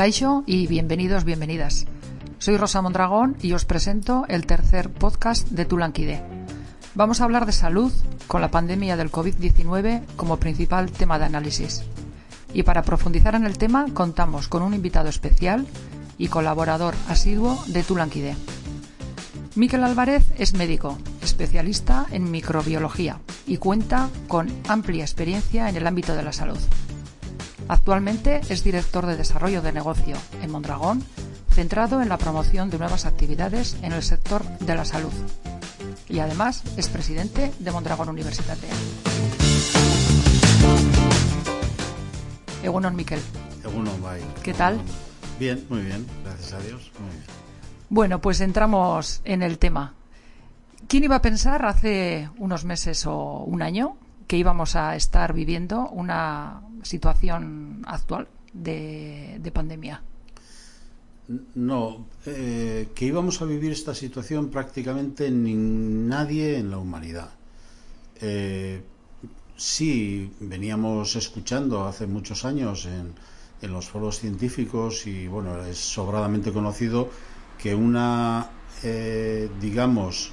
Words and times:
Caixo 0.00 0.44
y 0.46 0.66
bienvenidos, 0.66 1.24
bienvenidas. 1.24 1.84
Soy 2.38 2.56
Rosa 2.56 2.80
Mondragón 2.80 3.36
y 3.42 3.52
os 3.52 3.66
presento 3.66 4.24
el 4.28 4.46
tercer 4.46 4.88
podcast 4.88 5.46
de 5.50 5.66
Tulanquide. 5.66 6.22
Vamos 6.94 7.20
a 7.20 7.24
hablar 7.24 7.44
de 7.44 7.52
salud 7.52 7.92
con 8.26 8.40
la 8.40 8.50
pandemia 8.50 8.96
del 8.96 9.12
COVID-19 9.12 10.06
como 10.16 10.38
principal 10.38 10.90
tema 10.90 11.18
de 11.18 11.26
análisis. 11.26 11.82
Y 12.54 12.62
para 12.62 12.80
profundizar 12.80 13.34
en 13.34 13.44
el 13.44 13.58
tema 13.58 13.88
contamos 13.92 14.48
con 14.48 14.62
un 14.62 14.72
invitado 14.72 15.10
especial 15.10 15.66
y 16.16 16.28
colaborador 16.28 16.94
asiduo 17.10 17.62
de 17.66 17.82
Tulanquide. 17.82 18.36
Miquel 19.54 19.84
Álvarez 19.84 20.24
es 20.38 20.54
médico, 20.54 20.96
especialista 21.20 22.06
en 22.10 22.30
microbiología 22.30 23.20
y 23.46 23.58
cuenta 23.58 24.08
con 24.28 24.48
amplia 24.66 25.04
experiencia 25.04 25.68
en 25.68 25.76
el 25.76 25.86
ámbito 25.86 26.14
de 26.14 26.22
la 26.22 26.32
salud. 26.32 26.58
Actualmente 27.70 28.40
es 28.48 28.64
director 28.64 29.06
de 29.06 29.16
desarrollo 29.16 29.62
de 29.62 29.70
negocio 29.70 30.16
en 30.42 30.50
Mondragón, 30.50 31.04
centrado 31.52 32.02
en 32.02 32.08
la 32.08 32.18
promoción 32.18 32.68
de 32.68 32.78
nuevas 32.78 33.06
actividades 33.06 33.76
en 33.82 33.92
el 33.92 34.02
sector 34.02 34.42
de 34.58 34.74
la 34.74 34.84
salud. 34.84 35.12
Y 36.08 36.18
además 36.18 36.64
es 36.76 36.88
presidente 36.88 37.52
de 37.60 37.70
Mondragón 37.70 38.08
Universitate. 38.08 38.66
Egunon 42.64 42.96
Miquel. 42.96 43.20
Egunon, 43.62 44.02
bye. 44.02 44.20
¿Qué 44.42 44.52
tal? 44.52 44.80
Bien, 45.38 45.64
muy 45.70 45.82
bien, 45.82 46.04
gracias 46.24 46.52
a 46.54 46.58
Dios. 46.58 46.90
Muy 46.98 47.08
bien. 47.08 47.24
Bueno, 47.88 48.20
pues 48.20 48.40
entramos 48.40 49.20
en 49.24 49.44
el 49.44 49.60
tema. 49.60 49.94
¿Quién 50.88 51.04
iba 51.04 51.14
a 51.14 51.22
pensar 51.22 51.64
hace 51.64 52.30
unos 52.36 52.64
meses 52.64 53.06
o 53.06 53.44
un 53.44 53.62
año 53.62 53.96
que 54.30 54.36
íbamos 54.36 54.76
a 54.76 54.94
estar 54.94 55.32
viviendo 55.32 55.88
una 55.88 56.62
situación 56.84 57.82
actual 57.84 58.28
de, 58.52 59.50
pandemia? 59.52 60.04
No, 61.56 62.06
eh, 62.26 62.90
que 62.94 63.06
íbamos 63.06 63.42
a 63.42 63.44
vivir 63.44 63.72
esta 63.72 63.92
situación 63.92 64.48
prácticamente 64.48 65.32
ni 65.32 65.54
nadie 65.54 66.58
en 66.58 66.70
la 66.70 66.78
humanidad. 66.78 67.30
Eh, 68.20 68.80
sí, 69.56 70.30
veníamos 70.38 71.16
escuchando 71.16 71.84
hace 71.84 72.06
muchos 72.06 72.44
años 72.44 72.86
en, 72.86 73.12
en 73.60 73.72
los 73.72 73.88
foros 73.88 74.20
científicos 74.20 75.08
y 75.08 75.26
bueno, 75.26 75.60
es 75.64 75.78
sobradamente 75.78 76.52
conocido 76.52 77.10
que 77.58 77.74
una, 77.74 78.48
eh, 78.84 79.50
digamos, 79.60 80.32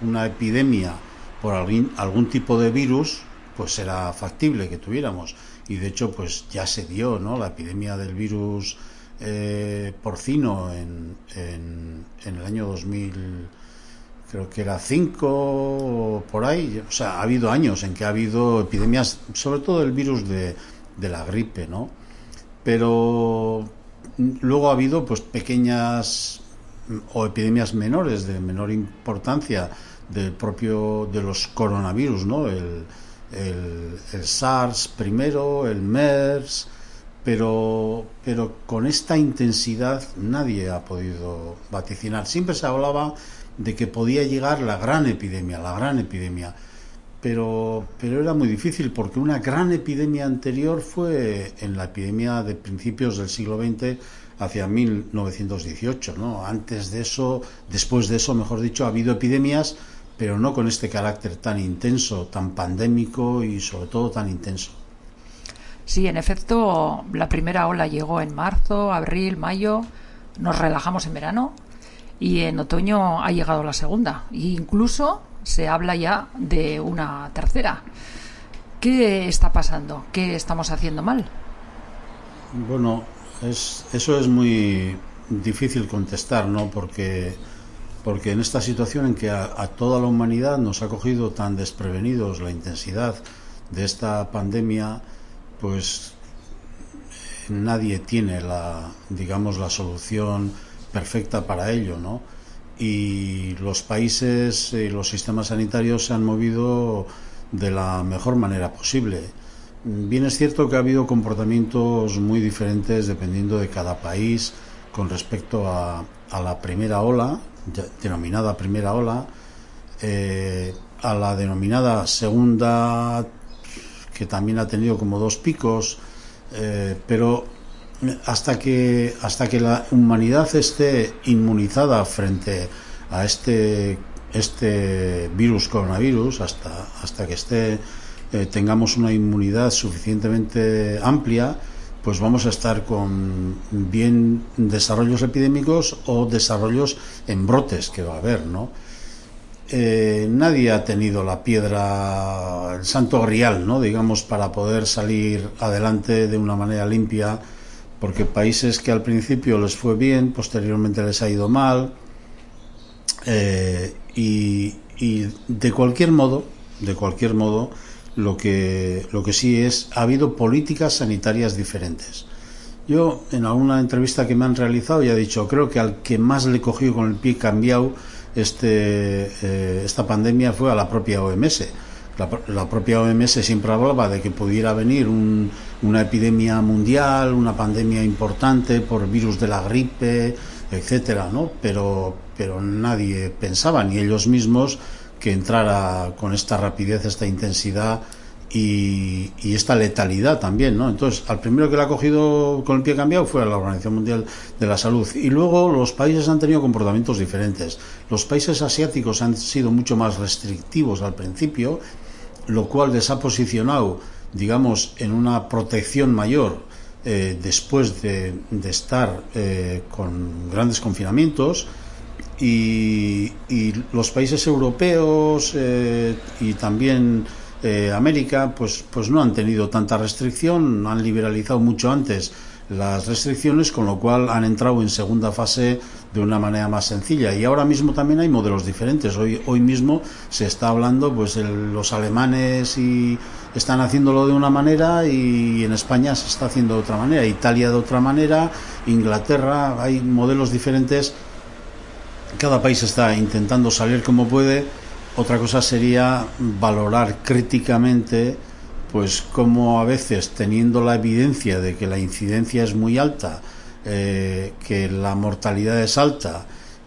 una 0.00 0.26
epidemia 0.26 0.94
por 1.42 1.54
algún, 1.54 1.92
algún 1.96 2.28
tipo 2.28 2.58
de 2.60 2.70
virus, 2.70 3.20
pues 3.56 3.78
era 3.78 4.12
factible 4.12 4.68
que 4.68 4.78
tuviéramos. 4.78 5.34
Y 5.68 5.76
de 5.76 5.88
hecho, 5.88 6.12
pues 6.12 6.48
ya 6.50 6.66
se 6.66 6.86
dio, 6.86 7.18
¿no? 7.18 7.38
La 7.38 7.48
epidemia 7.48 7.96
del 7.96 8.14
virus 8.14 8.76
eh, 9.20 9.92
porcino 10.02 10.72
en, 10.72 11.16
en, 11.34 12.04
el 12.24 12.44
año 12.44 12.66
2000, 12.66 13.48
creo 14.30 14.48
que 14.48 14.62
era 14.62 14.78
5 14.78 15.26
o 15.28 16.24
por 16.30 16.44
ahí. 16.44 16.82
O 16.86 16.90
sea, 16.90 17.18
ha 17.18 17.22
habido 17.22 17.50
años 17.50 17.82
en 17.82 17.94
que 17.94 18.04
ha 18.04 18.08
habido 18.08 18.60
epidemias, 18.60 19.20
sobre 19.34 19.60
todo 19.60 19.82
el 19.82 19.92
virus 19.92 20.28
de, 20.28 20.56
de 20.96 21.08
la 21.08 21.24
gripe, 21.24 21.66
¿no? 21.66 21.90
Pero 22.64 23.68
Luego 24.18 24.68
ha 24.68 24.72
habido 24.72 25.04
pues 25.04 25.20
pequeñas 25.20 26.40
o 27.12 27.26
epidemias 27.26 27.72
menores 27.72 28.26
de 28.26 28.40
menor 28.40 28.72
importancia 28.72 29.70
del 30.08 30.32
propio 30.32 31.08
de 31.12 31.22
los 31.22 31.48
coronavirus, 31.48 32.26
¿no? 32.26 32.48
El, 32.48 32.84
el, 33.32 34.24
SARS 34.24 34.88
primero, 34.88 35.68
el 35.68 35.82
MERS, 35.82 36.68
pero, 37.24 38.06
pero 38.24 38.56
con 38.66 38.86
esta 38.86 39.16
intensidad 39.16 40.02
nadie 40.16 40.70
ha 40.70 40.84
podido 40.84 41.56
vaticinar. 41.70 42.26
Siempre 42.26 42.54
se 42.54 42.66
hablaba 42.66 43.14
de 43.58 43.74
que 43.74 43.86
podía 43.86 44.22
llegar 44.22 44.60
la 44.62 44.78
gran 44.78 45.06
epidemia, 45.06 45.58
la 45.58 45.76
gran 45.76 45.98
epidemia 45.98 46.54
pero, 47.20 47.86
pero 48.00 48.20
era 48.20 48.32
muy 48.32 48.46
difícil 48.46 48.92
porque 48.92 49.18
una 49.18 49.38
gran 49.40 49.72
epidemia 49.72 50.24
anterior 50.24 50.80
fue 50.80 51.52
en 51.58 51.76
la 51.76 51.84
epidemia 51.84 52.42
de 52.42 52.54
principios 52.54 53.18
del 53.18 53.28
siglo 53.28 53.60
XX 53.60 53.96
hacia 54.38 54.68
1918, 54.68 56.14
¿no? 56.16 56.46
Antes 56.46 56.92
de 56.92 57.00
eso, 57.00 57.42
después 57.70 58.06
de 58.08 58.16
eso, 58.16 58.34
mejor 58.34 58.60
dicho, 58.60 58.84
ha 58.84 58.88
habido 58.88 59.12
epidemias, 59.12 59.76
pero 60.18 60.38
no 60.38 60.52
con 60.52 60.66
este 60.66 60.88
carácter 60.88 61.36
tan 61.36 61.58
intenso, 61.58 62.26
tan 62.26 62.50
pandémico 62.50 63.44
y 63.44 63.60
sobre 63.60 63.86
todo 63.86 64.10
tan 64.10 64.28
intenso. 64.28 64.72
Sí, 65.84 66.06
en 66.06 66.18
efecto, 66.18 67.04
la 67.12 67.28
primera 67.28 67.66
ola 67.66 67.86
llegó 67.86 68.20
en 68.20 68.34
marzo, 68.34 68.92
abril, 68.92 69.38
mayo, 69.38 69.82
nos 70.38 70.58
relajamos 70.58 71.06
en 71.06 71.14
verano 71.14 71.52
y 72.20 72.40
en 72.40 72.58
otoño 72.58 73.22
ha 73.22 73.30
llegado 73.30 73.62
la 73.62 73.72
segunda. 73.72 74.24
E 74.32 74.48
incluso 74.48 75.22
se 75.44 75.68
habla 75.68 75.96
ya 75.96 76.28
de 76.36 76.80
una 76.80 77.30
tercera. 77.32 77.82
¿Qué 78.80 79.28
está 79.28 79.52
pasando? 79.52 80.04
¿Qué 80.12 80.34
estamos 80.34 80.70
haciendo 80.70 81.02
mal? 81.02 81.24
Bueno, 82.68 83.02
es, 83.42 83.86
eso 83.92 84.18
es 84.18 84.28
muy 84.28 84.96
difícil 85.30 85.88
contestar, 85.88 86.46
¿no? 86.46 86.70
Porque, 86.70 87.34
porque 88.08 88.32
en 88.32 88.40
esta 88.40 88.62
situación 88.62 89.04
en 89.04 89.14
que 89.14 89.28
a, 89.28 89.66
toda 89.76 90.00
la 90.00 90.06
humanidad 90.06 90.56
nos 90.56 90.80
ha 90.80 90.88
cogido 90.88 91.32
tan 91.32 91.56
desprevenidos 91.56 92.40
la 92.40 92.50
intensidad 92.50 93.16
de 93.70 93.84
esta 93.84 94.30
pandemia, 94.30 95.02
pues 95.60 96.14
nadie 97.50 97.98
tiene 97.98 98.40
la, 98.40 98.92
digamos, 99.10 99.58
la 99.58 99.68
solución 99.68 100.52
perfecta 100.90 101.46
para 101.46 101.70
ello, 101.70 101.98
¿no? 101.98 102.22
y 102.78 103.56
los 103.56 103.82
países 103.82 104.72
y 104.72 104.88
los 104.88 105.10
sistemas 105.10 105.48
sanitarios 105.48 106.06
se 106.06 106.14
han 106.14 106.24
movido 106.24 107.06
de 107.52 107.70
la 107.70 108.02
mejor 108.04 108.36
manera 108.36 108.72
posible. 108.72 109.20
Bien 109.84 110.24
es 110.24 110.38
cierto 110.38 110.70
que 110.70 110.76
ha 110.76 110.78
habido 110.78 111.06
comportamientos 111.06 112.18
muy 112.20 112.40
diferentes 112.40 113.06
dependiendo 113.06 113.58
de 113.58 113.68
cada 113.68 114.00
país 114.00 114.54
con 114.92 115.10
respecto 115.10 115.68
a, 115.68 116.06
la 116.32 116.58
primera 116.62 117.02
ola, 117.02 117.38
denominada 118.02 118.56
primera 118.56 118.94
ola, 118.94 119.26
eh, 120.00 120.74
a 121.02 121.14
la 121.14 121.36
denominada 121.36 122.06
segunda, 122.06 123.26
que 124.14 124.26
también 124.26 124.58
ha 124.58 124.66
tenido 124.66 124.98
como 124.98 125.18
dos 125.18 125.36
picos, 125.36 125.98
eh, 126.54 126.96
pero 127.06 127.46
hasta 128.26 128.58
que 128.58 129.14
hasta 129.22 129.48
que 129.48 129.60
la 129.60 129.86
humanidad 129.90 130.54
esté 130.54 131.12
inmunizada 131.24 132.04
frente 132.04 132.68
a 133.10 133.24
este 133.24 133.98
este 134.32 135.28
virus 135.34 135.68
coronavirus 135.68 136.42
hasta 136.42 136.86
hasta 137.02 137.26
que 137.26 137.34
esté 137.34 137.78
eh, 138.32 138.46
tengamos 138.46 138.96
una 138.96 139.12
inmunidad 139.12 139.70
suficientemente 139.70 141.00
amplia 141.02 141.56
pues 142.08 142.20
vamos 142.20 142.46
a 142.46 142.48
estar 142.48 142.86
con 142.86 143.56
bien 143.70 144.42
desarrollos 144.56 145.20
epidémicos 145.20 145.98
o 146.06 146.24
desarrollos 146.24 146.96
en 147.26 147.46
brotes 147.46 147.90
que 147.90 148.02
va 148.02 148.14
a 148.14 148.18
haber 148.20 148.46
no 148.46 148.70
eh, 149.68 150.26
nadie 150.30 150.72
ha 150.72 150.86
tenido 150.86 151.22
la 151.22 151.44
piedra 151.44 152.76
el 152.76 152.86
santo 152.86 153.20
grial 153.20 153.66
no 153.66 153.78
digamos 153.82 154.22
para 154.22 154.52
poder 154.52 154.86
salir 154.86 155.50
adelante 155.60 156.28
de 156.28 156.38
una 156.38 156.56
manera 156.56 156.86
limpia 156.86 157.40
porque 158.00 158.24
países 158.24 158.78
que 158.78 158.90
al 158.90 159.02
principio 159.02 159.58
les 159.58 159.76
fue 159.76 159.94
bien, 159.94 160.32
posteriormente 160.32 161.02
les 161.02 161.20
ha 161.20 161.28
ido 161.28 161.50
mal, 161.50 161.92
eh, 163.26 163.92
y, 164.14 164.72
de 165.46 165.72
cualquier 165.72 166.10
modo, 166.10 166.44
de 166.80 166.94
cualquier 166.94 167.34
modo, 167.34 167.70
lo 168.18 168.36
que, 168.36 169.06
lo 169.12 169.22
que 169.22 169.32
sí 169.32 169.62
es, 169.62 169.88
ha 169.94 170.02
habido 170.02 170.34
políticas 170.34 170.94
sanitarias 170.94 171.56
diferentes. 171.56 172.26
Yo, 172.88 173.22
en 173.32 173.46
alguna 173.46 173.78
entrevista 173.80 174.26
que 174.26 174.34
me 174.34 174.44
han 174.44 174.56
realizado, 174.56 175.02
ya 175.02 175.12
he 175.12 175.16
dicho, 175.16 175.46
creo 175.46 175.70
que 175.70 175.78
al 175.78 176.02
que 176.02 176.18
más 176.18 176.46
le 176.46 176.60
cogió 176.60 176.94
con 176.94 177.06
el 177.08 177.14
pie 177.14 177.38
cambiado 177.38 177.92
este, 178.34 179.30
eh, 179.42 179.82
esta 179.84 180.06
pandemia 180.06 180.52
fue 180.52 180.72
a 180.72 180.74
la 180.74 180.88
propia 180.88 181.22
OMS 181.22 181.68
la, 182.48 182.68
propia 182.68 183.00
OMS 183.00 183.30
siempre 183.30 183.72
hablaba 183.72 184.08
de 184.08 184.20
que 184.20 184.30
pudiera 184.30 184.72
venir 184.72 185.06
una 185.08 186.00
epidemia 186.00 186.60
mundial, 186.60 187.32
una 187.32 187.56
pandemia 187.56 188.02
importante 188.02 188.80
por 188.80 189.08
virus 189.08 189.38
de 189.38 189.46
la 189.46 189.62
gripe, 189.62 190.34
etcétera, 190.70 191.30
¿no? 191.32 191.52
Pero, 191.62 192.16
pero 192.36 192.60
nadie 192.60 193.30
pensaba, 193.30 193.84
ni 193.84 193.98
ellos 193.98 194.26
mismos, 194.26 194.78
que 195.18 195.32
entrara 195.32 196.14
con 196.16 196.34
esta 196.34 196.56
rapidez, 196.56 197.04
esta 197.04 197.26
intensidad 197.26 198.00
y, 198.50 199.30
esta 199.44 199.74
letalidad 199.74 200.40
también, 200.40 200.78
¿no? 200.78 200.88
Entonces, 200.88 201.24
al 201.28 201.40
primero 201.40 201.68
que 201.68 201.76
la 201.76 201.84
ha 201.84 201.88
cogido 201.88 202.62
con 202.64 202.76
el 202.76 202.82
pie 202.82 202.96
cambiado 202.96 203.26
fue 203.26 203.42
a 203.42 203.46
la 203.46 203.56
Organización 203.56 203.94
Mundial 203.94 204.24
de 204.58 204.66
la 204.66 204.78
Salud. 204.78 205.06
Y 205.14 205.30
luego 205.30 205.70
los 205.70 205.92
países 205.92 206.28
han 206.28 206.38
tenido 206.38 206.60
comportamientos 206.60 207.18
diferentes. 207.18 207.78
Los 208.08 208.24
países 208.24 208.62
asiáticos 208.62 209.20
han 209.22 209.36
sido 209.36 209.70
mucho 209.70 209.96
más 209.96 210.18
restrictivos 210.18 211.02
al 211.02 211.14
principio 211.14 211.80
lo 212.48 212.68
cual 212.68 212.92
les 212.92 213.10
ha 213.10 213.20
posicionado, 213.20 214.00
digamos, 214.32 214.94
en 214.96 215.12
una 215.12 215.48
protección 215.48 216.14
mayor 216.14 216.58
eh, 217.04 217.38
después 217.40 218.02
de, 218.02 218.34
estar 218.64 219.22
eh, 219.34 219.82
con 219.90 220.50
grandes 220.50 220.80
confinamientos 220.80 221.68
y, 222.40 223.32
los 223.92 224.10
países 224.10 224.46
europeos 224.46 225.54
y 226.40 226.52
también 226.54 227.26
América 227.94 228.54
pues, 228.54 228.84
pues 228.90 229.10
no 229.10 229.20
han 229.20 229.32
tenido 229.32 229.68
tanta 229.68 229.98
restricción, 229.98 230.86
han 230.86 231.02
liberalizado 231.02 231.58
mucho 231.58 231.90
antes 231.90 232.32
las 232.70 233.06
restricciones, 233.06 233.72
con 233.72 233.86
lo 233.86 233.98
cual 233.98 234.28
han 234.28 234.44
entrado 234.44 234.82
en 234.82 234.90
segunda 234.90 235.32
fase 235.32 235.80
de 236.12 236.20
una 236.20 236.38
manera 236.38 236.68
más 236.68 236.84
sencilla. 236.84 237.34
Y 237.34 237.44
ahora 237.44 237.64
mismo 237.64 237.92
también 237.92 238.20
hay 238.20 238.28
modelos 238.28 238.64
diferentes. 238.64 239.16
Hoy, 239.16 239.40
hoy 239.46 239.60
mismo 239.60 240.02
se 240.28 240.46
está 240.46 240.68
hablando, 240.68 241.14
pues 241.14 241.36
los 241.36 241.92
alemanes 241.92 242.76
y 242.76 243.18
están 243.54 243.80
haciéndolo 243.80 244.26
de 244.26 244.34
una 244.34 244.50
manera 244.50 245.06
y 245.06 245.64
en 245.64 245.72
España 245.72 246.14
se 246.14 246.28
está 246.28 246.46
haciendo 246.46 246.74
de 246.74 246.80
otra 246.80 246.96
manera, 246.96 247.24
Italia 247.24 247.70
de 247.70 247.76
otra 247.76 248.00
manera, 248.00 248.50
Inglaterra, 248.86 249.82
hay 249.82 250.00
modelos 250.00 250.52
diferentes. 250.52 251.14
Cada 252.36 252.60
país 252.60 252.82
está 252.82 253.14
intentando 253.14 253.70
salir 253.70 254.02
como 254.02 254.28
puede. 254.28 254.66
Otra 255.16 255.38
cosa 255.38 255.62
sería 255.62 256.26
valorar 256.38 257.18
críticamente 257.24 258.36
pues 258.92 259.22
como 259.22 259.80
a 259.80 259.84
veces 259.84 260.30
teniendo 260.30 260.82
la 260.82 260.94
evidencia 260.94 261.60
de 261.60 261.76
que 261.76 261.86
la 261.86 261.98
incidencia 261.98 262.64
es 262.64 262.74
muy 262.74 262.98
alta, 262.98 263.42
eh, 263.84 264.54
que 264.66 264.90
la 264.90 265.14
mortalidad 265.14 265.80
es 265.82 265.98
alta 265.98 266.46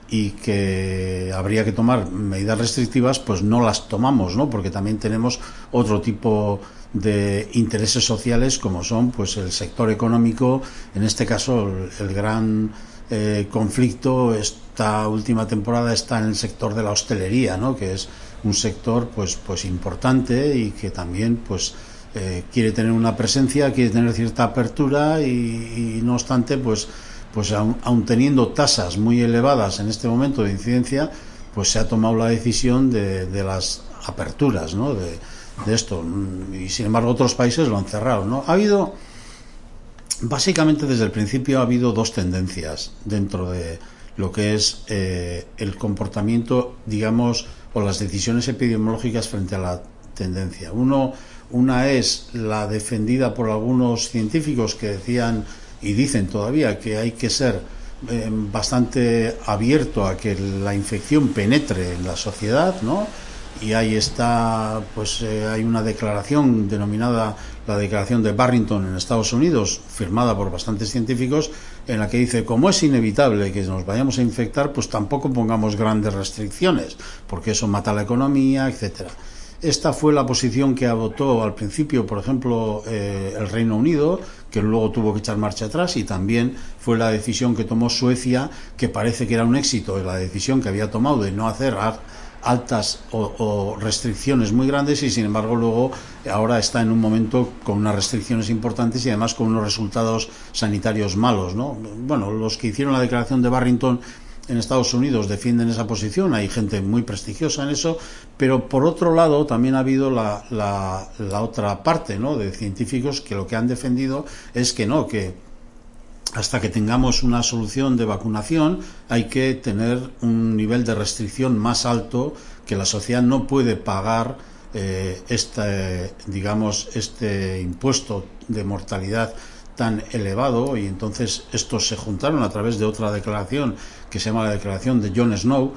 y 0.10 0.32
que 0.32 1.32
habría 1.34 1.64
que 1.64 1.72
tomar 1.72 2.12
medidas 2.12 2.58
restrictivas, 2.58 3.20
pues 3.20 3.44
no 3.44 3.62
las 3.62 3.88
tomamos, 3.88 4.36
¿no? 4.36 4.50
Porque 4.50 4.70
también 4.70 4.98
tenemos 4.98 5.40
otro 5.72 6.02
tipo 6.02 6.60
de 6.94 7.50
intereses 7.54 8.04
sociales 8.04 8.60
como 8.60 8.84
son 8.84 9.12
pues 9.12 9.38
el 9.38 9.52
sector 9.52 9.90
económico, 9.90 10.62
en 10.94 11.04
este 11.04 11.26
caso 11.26 11.72
el, 12.00 12.14
gran 12.14 12.72
eh, 13.10 13.48
conflicto 13.50 14.36
esta 14.72 15.06
última 15.10 15.48
temporada 15.48 15.94
está 15.94 16.20
en 16.20 16.28
el 16.28 16.36
sector 16.36 16.74
de 16.74 16.82
la 16.82 16.92
hostelería, 16.92 17.58
¿no? 17.58 17.76
Que 17.76 17.94
es 17.94 18.08
un 18.46 18.54
sector 18.54 19.10
pues 19.14 19.36
pues 19.36 19.66
importante 19.66 20.56
y 20.56 20.72
que 20.72 20.92
también 20.92 21.36
pues 21.46 21.76
eh, 22.16 22.44
quiere 22.52 22.72
tener 22.72 22.92
una 22.92 23.16
presencia, 23.16 23.74
quiere 23.74 23.90
tener 23.90 24.14
cierta 24.14 24.46
apertura 24.46 25.22
y, 25.22 26.02
no 26.04 26.14
obstante, 26.14 26.58
pues, 26.58 26.88
pues 27.34 27.54
aun, 27.54 28.06
teniendo 28.06 28.50
tasas 28.50 28.98
muy 28.98 29.22
elevadas 29.22 29.80
en 29.80 29.90
este 29.90 30.08
momento 30.10 30.44
de 30.44 30.52
incidencia, 30.52 31.12
pues 31.54 31.70
se 31.70 31.80
ha 31.80 31.88
tomado 31.88 32.16
la 32.16 32.28
decisión 32.28 32.92
de, 32.92 33.44
las 33.44 33.84
aperturas, 34.06 34.74
¿no? 34.74 34.94
De, 34.94 35.20
esto. 35.68 36.04
Y 36.54 36.70
sin 36.70 36.88
embargo 36.88 37.12
otros 37.12 37.36
países 37.36 37.68
lo 37.68 37.78
han 37.78 37.86
cerrado, 37.86 38.26
¿no? 38.26 38.44
Ha 38.48 38.54
habido, 38.54 38.96
básicamente 40.22 40.88
desde 40.88 41.04
el 41.04 41.12
principio 41.12 41.60
ha 41.60 41.64
habido 41.64 41.92
dos 41.92 42.14
tendencias 42.14 42.92
dentro 43.06 43.52
de 43.52 43.80
lo 44.22 44.32
que 44.32 44.54
es 44.54 44.84
eh, 44.88 45.46
el 45.58 45.76
comportamiento, 45.76 46.76
digamos, 46.86 47.48
o 47.74 47.82
las 47.82 48.00
decisiones 48.00 48.48
epidemiológicas 48.48 49.28
frente 49.28 49.56
a 49.56 49.60
la 49.60 49.82
tendencia. 50.14 50.72
Uno, 50.72 51.14
una 51.50 51.90
es 51.90 52.30
la 52.34 52.68
defendida 52.68 53.34
por 53.34 53.50
algunos 53.50 54.10
científicos 54.10 54.76
que 54.76 54.90
decían 54.90 55.44
y 55.82 55.94
dicen 55.94 56.28
todavía 56.28 56.80
que 56.80 56.98
hay 56.98 57.12
que 57.14 57.30
ser 57.30 57.60
eh, 58.10 58.30
bastante 58.32 59.38
abierto 59.48 60.06
a 60.06 60.16
que 60.16 60.36
la 60.36 60.76
infección 60.76 61.30
penetre 61.30 61.96
en 61.96 62.06
la 62.06 62.16
sociedad, 62.16 62.82
¿no? 62.84 63.08
Y 63.60 63.74
ahí 63.74 63.96
está, 63.96 64.82
pues 64.96 65.22
eh, 65.22 65.48
hay 65.48 65.64
una 65.64 65.84
declaración 65.84 66.68
denominada 66.70 67.36
la 67.68 67.78
Declaración 67.78 68.24
de 68.24 68.32
Barrington 68.32 68.88
en 68.88 68.98
Estados 68.98 69.34
Unidos, 69.34 69.80
firmada 69.88 70.36
por 70.36 70.52
bastantes 70.52 70.90
científicos, 70.90 71.52
en 71.88 72.00
la 72.00 72.10
que 72.10 72.18
dice, 72.18 72.44
como 72.44 72.70
es 72.70 72.82
inevitable 72.84 73.52
que 73.52 73.62
nos 73.64 73.86
vayamos 73.86 74.18
a 74.18 74.22
infectar, 74.22 74.74
pues 74.74 74.90
tampoco 74.90 75.32
pongamos 75.32 75.76
grandes 75.76 76.14
restricciones, 76.14 76.98
porque 77.28 77.52
eso 77.52 77.68
mata 77.68 77.94
la 77.94 78.02
economía, 78.02 78.68
etcétera. 78.68 79.12
Esta 79.62 79.94
fue 79.94 80.12
la 80.12 80.26
posición 80.26 80.74
que 80.74 80.88
adoptó 80.88 81.44
al 81.44 81.54
principio, 81.54 82.08
por 82.08 82.18
ejemplo, 82.18 82.82
eh, 82.88 83.36
el 83.38 83.48
Reino 83.48 83.78
Unido, 83.78 84.20
que 84.50 84.62
luego 84.62 84.90
tuvo 84.90 85.14
que 85.14 85.20
echar 85.20 85.38
marcha 85.38 85.66
atrás, 85.66 85.98
y 85.98 86.04
también 86.04 86.56
fue 86.80 86.98
la 86.98 87.12
decisión 87.12 87.56
que 87.56 87.64
tomó 87.64 87.90
Suecia, 87.92 88.50
que 88.76 88.90
parece 88.90 89.28
que 89.28 89.36
era 89.36 89.46
un 89.46 89.56
éxito, 89.56 90.02
la 90.04 90.16
decisión 90.16 90.62
que 90.62 90.70
había 90.70 90.90
tomado 90.90 91.22
de 91.22 91.32
no 91.32 91.48
hacer 91.48 91.76
altas 92.44 93.00
o, 93.12 93.78
restricciones 93.80 94.52
muy 94.52 94.68
grandes 94.68 95.04
y 95.04 95.10
sin 95.10 95.26
embargo 95.26 95.56
luego 95.56 95.92
ahora 96.32 96.60
está 96.60 96.82
en 96.82 96.92
un 96.92 97.00
momento 97.00 97.54
con 97.64 97.78
unas 97.78 97.96
restricciones 97.96 98.50
importantes 98.50 99.06
y 99.06 99.10
además 99.10 99.34
con 99.34 99.48
unos 99.48 99.64
resultados 99.64 100.30
sanitarios 100.52 101.16
malos, 101.16 101.56
¿no? 101.56 101.78
Bueno, 102.08 102.32
los 102.32 102.58
que 102.58 102.68
hicieron 102.68 102.94
la 102.94 103.00
declaración 103.00 103.42
de 103.42 103.50
Barrington 103.50 104.00
en 104.48 104.58
Estados 104.58 104.94
Unidos 104.94 105.28
defienden 105.28 105.70
esa 105.70 105.88
posición, 105.88 106.34
hay 106.34 106.50
gente 106.50 106.82
muy 106.82 107.04
prestigiosa 107.04 107.64
en 107.64 107.70
eso, 107.70 107.98
pero 108.38 108.68
por 108.68 108.86
otro 108.86 109.14
lado 109.14 109.46
también 109.46 109.76
ha 109.76 109.80
habido 109.80 110.10
la, 110.10 110.44
la, 110.50 111.42
otra 111.42 111.84
parte 111.84 112.20
¿no? 112.20 112.38
de 112.38 112.52
científicos 112.52 113.22
que 113.22 113.36
lo 113.36 113.48
que 113.48 113.56
han 113.56 113.68
defendido 113.68 114.26
es 114.54 114.74
que 114.74 114.88
no, 114.88 115.08
que 115.08 115.34
hasta 116.34 116.62
que 116.62 116.70
tengamos 116.70 117.24
una 117.24 117.44
solución 117.44 117.98
de 117.98 118.06
vacunación 118.06 118.80
hay 119.10 119.26
que 119.26 119.54
tener 119.56 120.12
un 120.22 120.56
nivel 120.56 120.86
de 120.86 120.96
restricción 120.96 121.58
más 121.58 121.86
alto 121.86 122.34
que 122.66 122.76
la 122.76 122.86
sociedad 122.86 123.22
no 123.22 123.48
puede 123.48 123.76
pagar 123.76 124.38
eh, 124.74 125.22
este, 125.28 126.14
digamos, 126.28 126.90
este 126.94 127.60
impuesto 127.60 128.26
de 128.48 128.64
mortalidad 128.64 129.34
tan 129.76 130.04
elevado 130.12 130.78
y 130.78 130.86
entonces 130.86 131.44
estos 131.52 131.88
se 131.88 131.98
juntaron 131.98 132.44
a 132.44 132.50
través 132.50 132.80
de 132.80 132.86
otra 132.86 133.12
declaración 133.12 133.76
que 134.10 134.20
se 134.20 134.30
llama 134.30 134.46
la 134.46 134.52
declaración 134.52 135.02
de 135.02 135.12
John 135.14 135.36
Snow 135.38 135.74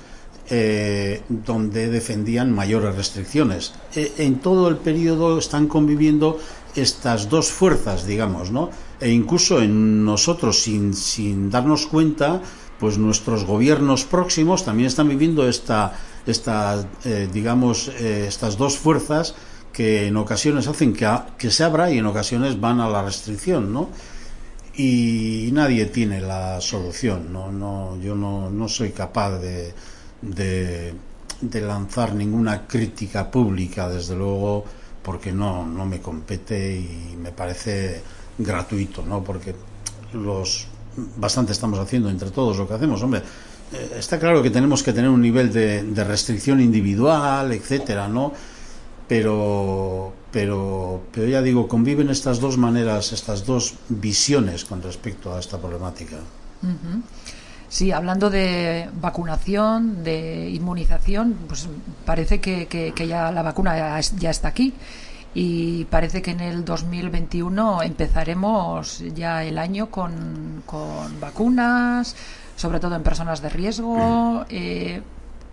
eh, 0.50 1.22
donde 1.28 1.88
defendían 1.88 2.52
mayores 2.52 2.94
restricciones. 2.94 3.72
E, 3.96 4.12
en 4.18 4.40
todo 4.40 4.68
el 4.68 4.76
periodo 4.76 5.38
están 5.38 5.68
conviviendo 5.68 6.38
estas 6.76 7.30
dos 7.30 7.48
fuerzas, 7.48 8.04
digamos, 8.04 8.50
¿no? 8.50 8.68
E 9.00 9.10
incluso 9.10 9.60
en 9.60 10.04
nosotros, 10.04 10.60
sin, 10.60 10.94
sin 10.94 11.50
darnos 11.50 11.86
cuenta, 11.86 12.40
pues 12.78 12.98
nuestros 12.98 13.44
gobiernos 13.44 14.04
próximos 14.04 14.64
también 14.64 14.88
están 14.88 15.08
viviendo 15.08 15.48
esta, 15.48 15.92
esta 16.26 16.86
eh, 17.04 17.28
digamos, 17.32 17.88
eh, 17.88 18.26
estas 18.28 18.56
dos 18.56 18.78
fuerzas 18.78 19.34
que 19.72 20.06
en 20.06 20.16
ocasiones 20.16 20.68
hacen 20.68 20.92
que, 20.92 21.08
que 21.36 21.50
se 21.50 21.64
abra 21.64 21.90
y 21.90 21.98
en 21.98 22.06
ocasiones 22.06 22.60
van 22.60 22.80
a 22.80 22.88
la 22.88 23.02
restricción, 23.02 23.72
¿no? 23.72 23.90
Y 24.76 25.50
nadie 25.52 25.86
tiene 25.86 26.20
la 26.20 26.60
solución, 26.60 27.32
¿no? 27.32 27.52
no 27.52 27.96
yo 28.00 28.16
no, 28.16 28.50
no 28.50 28.68
soy 28.68 28.90
capaz 28.90 29.38
de, 29.38 29.72
de, 30.20 31.60
lanzar 31.60 32.14
ninguna 32.14 32.66
crítica 32.66 33.30
pública, 33.30 33.88
desde 33.88 34.16
luego, 34.16 34.64
porque 35.02 35.30
no, 35.30 35.64
no 35.64 35.86
me 35.86 36.00
compete 36.00 36.76
y 36.76 37.16
me 37.16 37.30
parece 37.30 38.02
gratuito, 38.38 39.04
¿no? 39.04 39.22
Porque 39.22 39.54
los 40.12 40.66
bastante 41.16 41.52
estamos 41.52 41.78
haciendo 41.78 42.08
entre 42.08 42.30
todos 42.30 42.56
lo 42.56 42.68
que 42.68 42.74
hacemos, 42.74 43.02
hombre. 43.02 43.22
Eh, 43.72 43.96
está 43.98 44.18
claro 44.18 44.42
que 44.42 44.50
tenemos 44.50 44.82
que 44.82 44.92
tener 44.92 45.10
un 45.10 45.20
nivel 45.20 45.52
de, 45.52 45.82
de 45.82 46.04
restricción 46.04 46.60
individual, 46.60 47.52
etcétera, 47.52 48.08
¿no? 48.08 48.32
pero, 49.08 50.12
pero, 50.30 51.02
pero 51.12 51.26
ya 51.26 51.42
digo, 51.42 51.68
conviven 51.68 52.10
estas 52.10 52.40
dos 52.40 52.56
maneras, 52.56 53.12
estas 53.12 53.44
dos 53.44 53.74
visiones 53.88 54.64
con 54.64 54.82
respecto 54.82 55.34
a 55.34 55.40
esta 55.40 55.58
problemática. 55.58 56.16
Sí, 57.68 57.92
hablando 57.92 58.30
de 58.30 58.88
vacunación, 59.00 60.02
de 60.02 60.48
inmunización, 60.50 61.36
pues 61.46 61.68
parece 62.04 62.40
que, 62.40 62.66
que, 62.66 63.06
ya 63.06 63.30
la 63.30 63.42
vacuna 63.42 64.00
ya, 64.18 64.30
está 64.30 64.48
aquí 64.48 64.72
y 65.34 65.84
parece 65.86 66.22
que 66.22 66.30
en 66.30 66.40
el 66.40 66.64
2021 66.64 67.82
empezaremos 67.82 69.02
ya 69.14 69.44
el 69.44 69.58
año 69.58 69.90
con, 69.90 70.62
con 70.64 71.20
vacunas, 71.20 72.14
sobre 72.56 72.80
todo 72.80 72.94
en 72.94 73.02
personas 73.02 73.42
de 73.42 73.48
riesgo. 73.48 74.44
Eh, 74.48 75.02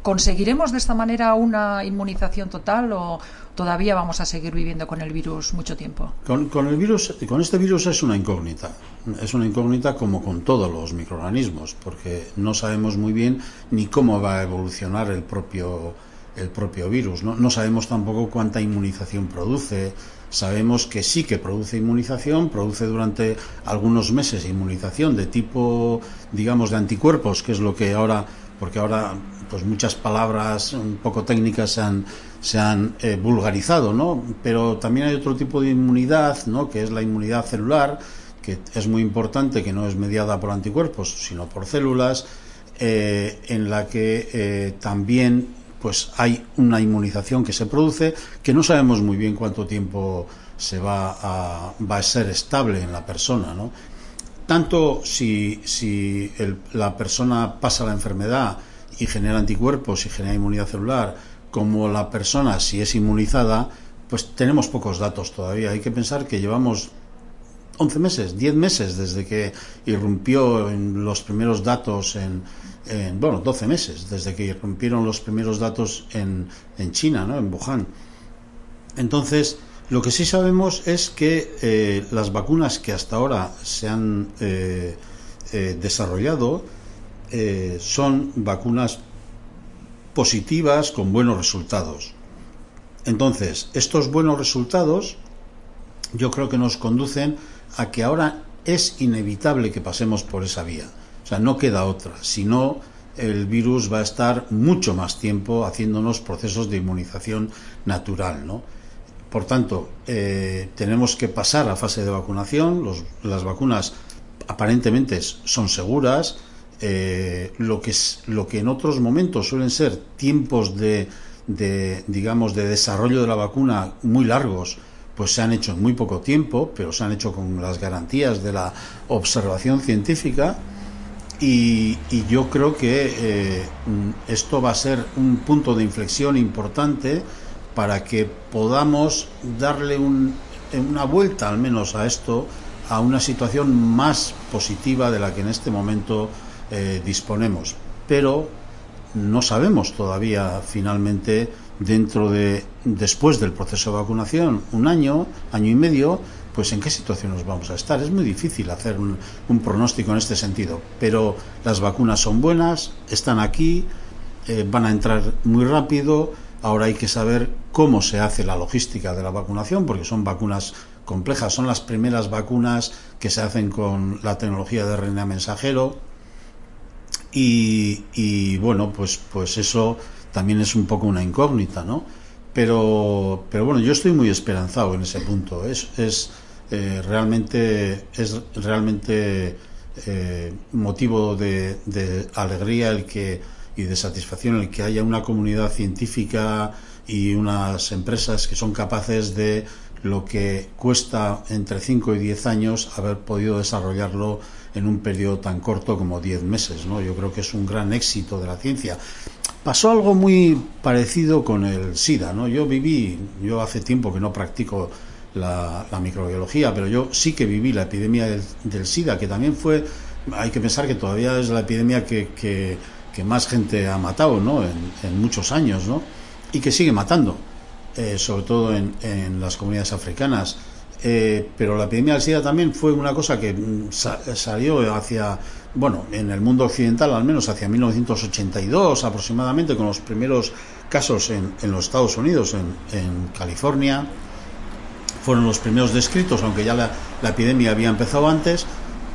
¿Conseguiremos 0.02 0.72
de 0.72 0.80
esta 0.80 0.96
manera 0.96 1.36
una 1.36 1.84
inmunización 1.84 2.50
total 2.50 2.92
o 2.92 3.20
todavía 3.54 3.94
vamos 3.94 4.20
a 4.20 4.26
seguir 4.26 4.54
viviendo 4.54 4.88
con 4.88 5.00
el 5.02 5.14
virus 5.14 5.54
mucho 5.54 5.78
tiempo? 5.78 6.14
Con, 6.26 6.68
el 6.68 6.76
virus, 6.78 7.16
con 7.28 7.40
este 7.40 7.60
virus 7.60 7.86
es 7.86 8.02
una 8.02 8.16
incógnita. 8.16 8.72
Es 9.22 9.36
una 9.36 9.46
incógnita 9.46 9.94
como 9.96 10.24
con 10.24 10.42
todos 10.42 10.72
los 10.72 10.94
microorganismos, 10.94 11.76
porque 11.84 12.30
no 12.36 12.56
sabemos 12.56 12.98
muy 12.98 13.14
bien 13.14 13.42
ni 13.70 13.86
cómo 13.86 14.20
va 14.20 14.40
a 14.40 14.44
evolucionar 14.44 15.12
el 15.12 15.22
propio, 15.22 15.94
el 16.36 16.50
propio 16.50 16.90
virus. 16.90 17.24
¿no? 17.24 17.36
no 17.36 17.50
sabemos 17.50 17.88
tampoco 17.88 18.30
cuánta 18.30 18.62
inmunización 18.62 19.28
produce. 19.28 19.94
Sabemos 20.30 20.88
que 20.88 21.04
sí 21.04 21.26
que 21.26 21.38
produce 21.38 21.78
inmunización, 21.78 22.50
produce 22.50 22.86
durante 22.86 23.36
algunos 23.66 24.14
meses 24.14 24.46
inmunización 24.46 25.18
de 25.18 25.26
tipo, 25.26 26.00
digamos, 26.32 26.70
de 26.70 26.78
anticuerpos, 26.78 27.44
que 27.44 27.52
es 27.52 27.60
lo 27.60 27.76
que 27.76 27.94
ahora, 27.94 28.26
porque 28.58 28.80
ahora 28.80 29.14
pues 29.50 29.66
muchas 29.66 29.96
palabras 29.96 30.72
un 30.72 31.00
poco 31.04 31.26
técnicas 31.26 31.72
se 31.72 31.82
han, 31.82 32.06
se 32.40 32.58
han 32.58 32.96
eh, 33.02 33.20
vulgarizado, 33.22 33.92
¿no? 33.92 34.24
Pero 34.42 34.78
también 34.78 35.08
hay 35.08 35.16
otro 35.16 35.36
tipo 35.36 35.60
de 35.60 35.72
inmunidad, 35.72 36.46
¿no? 36.46 36.70
Que 36.70 36.82
es 36.82 36.90
la 36.90 37.02
inmunidad 37.02 37.46
celular, 37.46 38.00
que 38.42 38.60
es 38.74 38.88
muy 38.88 39.02
importante, 39.02 39.62
que 39.62 39.74
no 39.74 39.86
es 39.86 39.98
mediada 39.98 40.40
por 40.40 40.52
anticuerpos, 40.52 41.14
sino 41.14 41.50
por 41.50 41.66
células, 41.66 42.26
eh, 42.80 43.42
en 43.50 43.70
la 43.70 43.88
que 43.88 44.30
eh, 44.32 44.74
también 44.80 45.50
pues 45.82 46.12
hay 46.18 46.46
una 46.58 46.80
inmunización 46.80 47.44
que 47.44 47.54
se 47.54 47.66
produce, 47.66 48.14
que 48.44 48.54
no 48.54 48.64
sabemos 48.64 49.02
muy 49.02 49.18
bien 49.18 49.36
cuánto 49.36 49.66
tiempo 49.66 50.28
se 50.58 50.80
va 50.80 51.18
a, 51.22 51.74
va 51.90 51.98
a 51.98 52.04
ser 52.04 52.30
estable 52.30 52.82
en 52.82 52.92
la 52.92 53.06
persona, 53.06 53.54
¿no? 53.54 53.72
Tanto 54.46 55.02
si, 55.04 55.62
si 55.64 56.32
la 56.74 56.96
persona 56.98 57.60
pasa 57.60 57.86
la 57.86 57.94
enfermedad 57.94 58.58
y 59.00 59.08
genera 59.08 59.40
anticuerpos 59.40 60.06
y 60.06 60.10
genera 60.10 60.36
inmunidad 60.36 60.68
celular, 60.68 61.16
como 61.50 61.88
la 61.88 62.10
persona 62.10 62.60
si 62.60 62.82
es 62.82 62.94
inmunizada, 62.96 63.70
pues 64.10 64.36
tenemos 64.36 64.68
pocos 64.68 65.00
datos 65.00 65.32
todavía. 65.32 65.72
Hay 65.72 65.80
que 65.80 65.92
pensar 65.92 66.28
que 66.28 66.40
llevamos 66.40 66.90
11 67.78 68.00
meses, 68.00 68.38
10 68.38 68.56
meses 68.56 68.98
desde 68.98 69.26
que 69.26 69.54
irrumpió 69.86 70.70
en 70.70 71.04
los 71.06 71.22
primeros 71.22 71.64
datos 71.64 72.16
en, 72.16 72.44
bueno, 73.20 73.40
12 73.40 73.68
meses 73.68 74.10
desde 74.10 74.36
que 74.36 74.46
irrumpieron 74.46 75.06
los 75.06 75.22
primeros 75.22 75.60
datos 75.60 76.08
en, 76.12 76.50
en 76.78 76.92
China, 76.92 77.26
¿no? 77.26 77.38
en 77.38 77.54
Wuhan. 77.54 77.88
Entonces, 78.98 79.58
lo 79.92 80.02
que 80.02 80.10
sí 80.10 80.26
sabemos 80.26 80.88
es 80.88 81.10
que 81.10 81.58
eh, 81.62 82.06
las 82.12 82.32
vacunas 82.32 82.80
que 82.80 82.94
hasta 82.94 83.18
ahora 83.18 83.52
se 83.62 83.90
han 83.90 84.30
eh, 84.40 84.96
eh, 85.52 85.78
desarrollado 85.82 86.64
son 87.80 88.34
vacunas 88.36 89.00
positivas 90.14 90.92
con 90.92 91.14
buenos 91.14 91.38
resultados. 91.38 92.14
Entonces, 93.06 93.70
estos 93.74 94.12
buenos 94.12 94.38
resultados 94.38 95.16
yo 96.14 96.30
creo 96.30 96.50
que 96.50 96.58
nos 96.58 96.76
conducen 96.76 97.38
a 97.78 97.90
que 97.90 98.04
ahora 98.04 98.44
es 98.66 99.00
inevitable 99.00 99.72
que 99.72 99.80
pasemos 99.80 100.24
por 100.24 100.44
esa 100.44 100.64
vía. 100.64 100.90
Sea, 101.32 101.40
no 101.40 101.56
queda 101.56 101.86
otra. 101.86 102.12
Si 102.20 102.44
no, 102.44 102.82
el 103.16 103.46
virus 103.46 103.88
va 103.88 104.00
a 104.00 104.02
estar 104.02 104.48
mucho 104.50 104.94
más 104.94 105.18
tiempo 105.18 105.66
haciéndonos 105.66 106.20
procesos 106.20 106.70
de 106.70 106.76
inmunización 106.76 107.52
natural, 107.86 108.46
¿no? 108.46 108.62
Por 109.30 109.46
tanto, 109.46 109.88
eh, 110.08 110.68
tenemos 110.76 111.16
que 111.16 111.30
pasar 111.30 111.70
a 111.70 111.78
fase 111.78 112.04
de 112.04 112.10
vacunación. 112.10 112.84
las 113.24 113.46
vacunas 113.46 113.94
aparentemente 114.46 115.22
son 115.22 115.70
seguras. 115.70 116.36
Eh, 116.82 117.54
lo, 117.60 117.80
que 117.80 117.92
es, 117.92 118.24
lo 118.28 118.46
que 118.46 118.60
en 118.60 118.68
otros 118.68 119.00
momentos 119.00 119.48
suelen 119.48 119.70
ser 119.70 119.96
tiempos 120.18 120.76
de, 120.76 121.08
de, 121.48 122.04
digamos, 122.08 122.56
de 122.56 122.68
desarrollo 122.68 123.22
de 123.22 123.28
la 123.28 123.36
vacuna 123.36 123.94
muy 124.04 124.26
largos, 124.26 124.80
pues 125.16 125.34
se 125.34 125.42
han 125.42 125.54
hecho 125.54 125.72
en 125.72 125.82
muy 125.82 125.94
poco 125.94 126.20
tiempo, 126.20 126.74
pero 126.76 126.92
se 126.92 127.06
han 127.06 127.14
hecho 127.14 127.32
con 127.32 127.62
las 127.62 127.80
garantías 127.80 128.44
de 128.44 128.52
la 128.52 128.74
observación 129.08 129.80
científica. 129.80 130.58
Y, 131.42 131.98
yo 132.30 132.50
creo 132.52 132.78
que 132.78 133.16
eh, 133.18 133.66
esto 134.28 134.62
va 134.62 134.70
a 134.70 134.76
ser 134.76 135.04
un 135.18 135.38
punto 135.38 135.74
de 135.74 135.84
inflexión 135.84 136.38
importante 136.38 137.24
para 137.74 138.04
que 138.04 138.30
podamos 138.52 139.28
darle 139.60 139.98
una 139.98 141.04
vuelta 141.06 141.50
al 141.50 141.58
menos 141.58 141.96
a 141.96 142.06
esto, 142.06 142.46
a 142.90 143.00
una 143.00 143.20
situación 143.20 143.76
más 143.76 144.36
positiva 144.52 145.10
de 145.10 145.20
la 145.20 145.34
que 145.34 145.42
en 145.42 145.48
este 145.48 145.72
momento 145.72 146.30
eh, 146.70 147.02
disponemos. 147.04 147.76
Pero 148.08 148.48
no 149.16 149.42
sabemos 149.42 149.94
todavía 149.94 150.62
finalmente 150.66 151.52
dentro 151.80 152.30
de 152.30 152.64
después 152.86 153.40
del 153.40 153.52
proceso 153.52 153.92
de 153.92 153.98
vacunación, 153.98 154.62
un 154.72 154.88
año, 154.88 155.26
año 155.52 155.70
y 155.70 155.76
medio, 155.76 156.22
pues 156.54 156.72
en 156.74 156.80
qué 156.80 156.90
situación 156.90 157.34
nos 157.34 157.46
vamos 157.46 157.70
a 157.70 157.76
estar. 157.76 158.02
Es 158.02 158.12
muy 158.12 158.24
difícil 158.24 158.70
hacer 158.70 158.98
un, 159.00 159.18
pronóstico 159.60 160.12
en 160.12 160.18
este 160.18 160.36
sentido, 160.36 160.82
pero 161.00 161.36
las 161.64 161.80
vacunas 161.80 162.20
son 162.20 162.42
buenas, 162.42 162.92
están 163.10 163.40
aquí, 163.40 163.86
eh, 164.48 164.66
van 164.70 164.86
a 164.86 164.92
entrar 164.92 165.34
muy 165.44 165.66
rápido 165.66 166.34
Ahora 166.62 166.86
hay 166.86 166.94
que 166.94 167.08
saber 167.08 167.50
cómo 167.72 168.02
se 168.02 168.20
hace 168.20 168.44
la 168.44 168.56
logística 168.56 169.16
de 169.16 169.24
la 169.24 169.32
vacunación, 169.32 169.86
porque 169.86 170.06
son 170.06 170.24
vacunas 170.24 170.74
complejas, 171.06 171.54
son 171.54 171.66
las 171.66 171.82
primeras 171.82 172.30
vacunas 172.30 172.94
que 173.20 173.32
se 173.32 173.42
hacen 173.42 173.72
con 173.72 174.20
la 174.22 174.38
tecnología 174.38 174.86
de 174.86 174.96
RNA 174.96 175.26
mensajero. 175.26 175.98
Y, 177.34 178.58
bueno, 178.58 178.92
pues, 178.94 179.20
pues 179.32 179.58
eso 179.58 179.98
también 180.32 180.62
es 180.62 180.76
un 180.76 180.86
poco 180.86 181.08
una 181.08 181.24
incógnita, 181.24 181.84
¿no? 181.84 182.04
Pero, 182.54 183.46
pero 183.50 183.66
bueno, 183.66 183.80
yo 183.80 183.94
estoy 183.94 184.12
muy 184.12 184.30
esperanzado 184.30 184.94
en 184.94 185.04
ese 185.04 185.22
punto. 185.22 185.66
Es, 185.66 185.88
es 185.98 186.32
eh, 186.72 187.02
realmente, 187.06 188.06
es 188.14 188.42
realmente 188.56 189.58
eh, 190.06 190.54
motivo 190.72 191.36
de, 191.36 192.30
alegría 192.36 192.92
el 192.92 193.06
que 193.06 193.42
y 193.76 193.84
de 193.84 193.96
satisfacción 193.96 194.56
el 194.58 194.70
que 194.70 194.84
haya 194.84 195.04
una 195.04 195.22
comunidad 195.22 195.72
científica 195.72 196.74
y 197.08 197.34
unas 197.34 197.92
empresas 197.92 198.48
que 198.48 198.56
son 198.56 198.74
capaces 198.74 199.36
de 199.36 199.66
lo 200.04 200.24
que 200.24 200.70
cuesta 200.78 201.44
entre 201.50 201.80
5 201.80 202.16
y 202.16 202.20
10 202.20 202.46
años 202.48 202.90
haber 202.98 203.20
podido 203.20 203.58
desarrollarlo 203.58 204.40
en 204.74 204.88
un 204.88 205.00
periodo 205.00 205.40
tan 205.40 205.60
corto 205.60 205.98
como 205.98 206.22
10 206.22 206.44
meses. 206.44 206.86
¿no? 206.86 207.02
Yo 207.02 207.14
creo 207.16 207.34
que 207.34 207.42
es 207.42 207.54
un 207.54 207.66
gran 207.66 207.92
éxito 207.94 208.40
de 208.40 208.48
la 208.48 208.58
ciencia. 208.58 208.98
Pasó 209.64 209.92
algo 209.92 210.16
muy 210.16 210.60
parecido 210.82 211.44
con 211.44 211.66
el 211.66 211.96
SIDA. 211.96 212.34
¿no? 212.34 212.48
Yo 212.48 212.66
viví, 212.66 213.18
yo 213.44 213.62
hace 213.62 213.82
tiempo 213.82 214.12
que 214.12 214.20
no 214.20 214.34
practico 214.34 214.90
la, 215.36 215.86
microbiología, 216.02 216.74
pero 216.74 216.88
yo 216.88 217.10
sí 217.12 217.34
que 217.34 217.46
viví 217.46 217.72
la 217.72 217.84
epidemia 217.84 218.26
del, 218.26 218.86
SIDA, 218.86 219.20
que 219.20 219.28
también 219.28 219.56
fue, 219.56 219.86
hay 220.34 220.50
que 220.50 220.60
pensar 220.60 220.88
que 220.88 220.96
todavía 220.96 221.40
es 221.40 221.50
la 221.50 221.60
epidemia 221.60 222.06
que, 222.06 222.78
más 223.24 223.48
gente 223.48 223.88
ha 223.88 224.00
matado 224.00 224.40
¿no? 224.40 224.64
en, 224.64 225.22
muchos 225.22 225.52
años 225.52 225.86
¿no? 225.86 226.02
y 226.52 226.60
que 226.60 226.72
sigue 226.72 226.92
matando, 226.92 227.38
eh, 227.96 228.18
sobre 228.18 228.44
todo 228.44 228.76
en, 228.76 228.96
en, 229.04 229.40
las 229.40 229.58
comunidades 229.58 229.94
africanas. 229.94 230.58
Eh, 231.04 231.50
pero 231.58 231.78
la 231.78 231.86
epidemia 231.86 232.14
del 232.14 232.22
SIDA 232.22 232.42
también 232.42 232.74
fue 232.74 232.92
una 232.92 233.14
cosa 233.14 233.40
que 233.40 233.54
mm, 233.54 233.92
salió 233.92 234.94
hacia, 234.94 235.38
bueno, 235.74 236.06
en 236.12 236.32
el 236.32 236.42
mundo 236.42 236.66
occidental 236.66 237.14
al 237.14 237.24
menos 237.24 237.48
hacia 237.50 237.70
1982 237.70 239.04
aproximadamente, 239.04 239.76
con 239.76 239.86
los 239.86 240.00
primeros 240.00 240.52
casos 240.90 241.30
en, 241.30 241.54
en 241.62 241.72
los 241.72 241.86
Estados 241.86 242.18
Unidos, 242.18 242.54
en, 242.54 243.30
California. 243.38 244.06
Fueron 245.24 245.46
los 245.46 245.60
primeros 245.60 245.94
descritos, 245.94 246.44
aunque 246.44 246.66
ya 246.66 246.74
la, 246.74 246.92
la 247.22 247.30
epidemia 247.30 247.72
había 247.72 247.90
empezado 247.90 248.28
antes. 248.28 248.66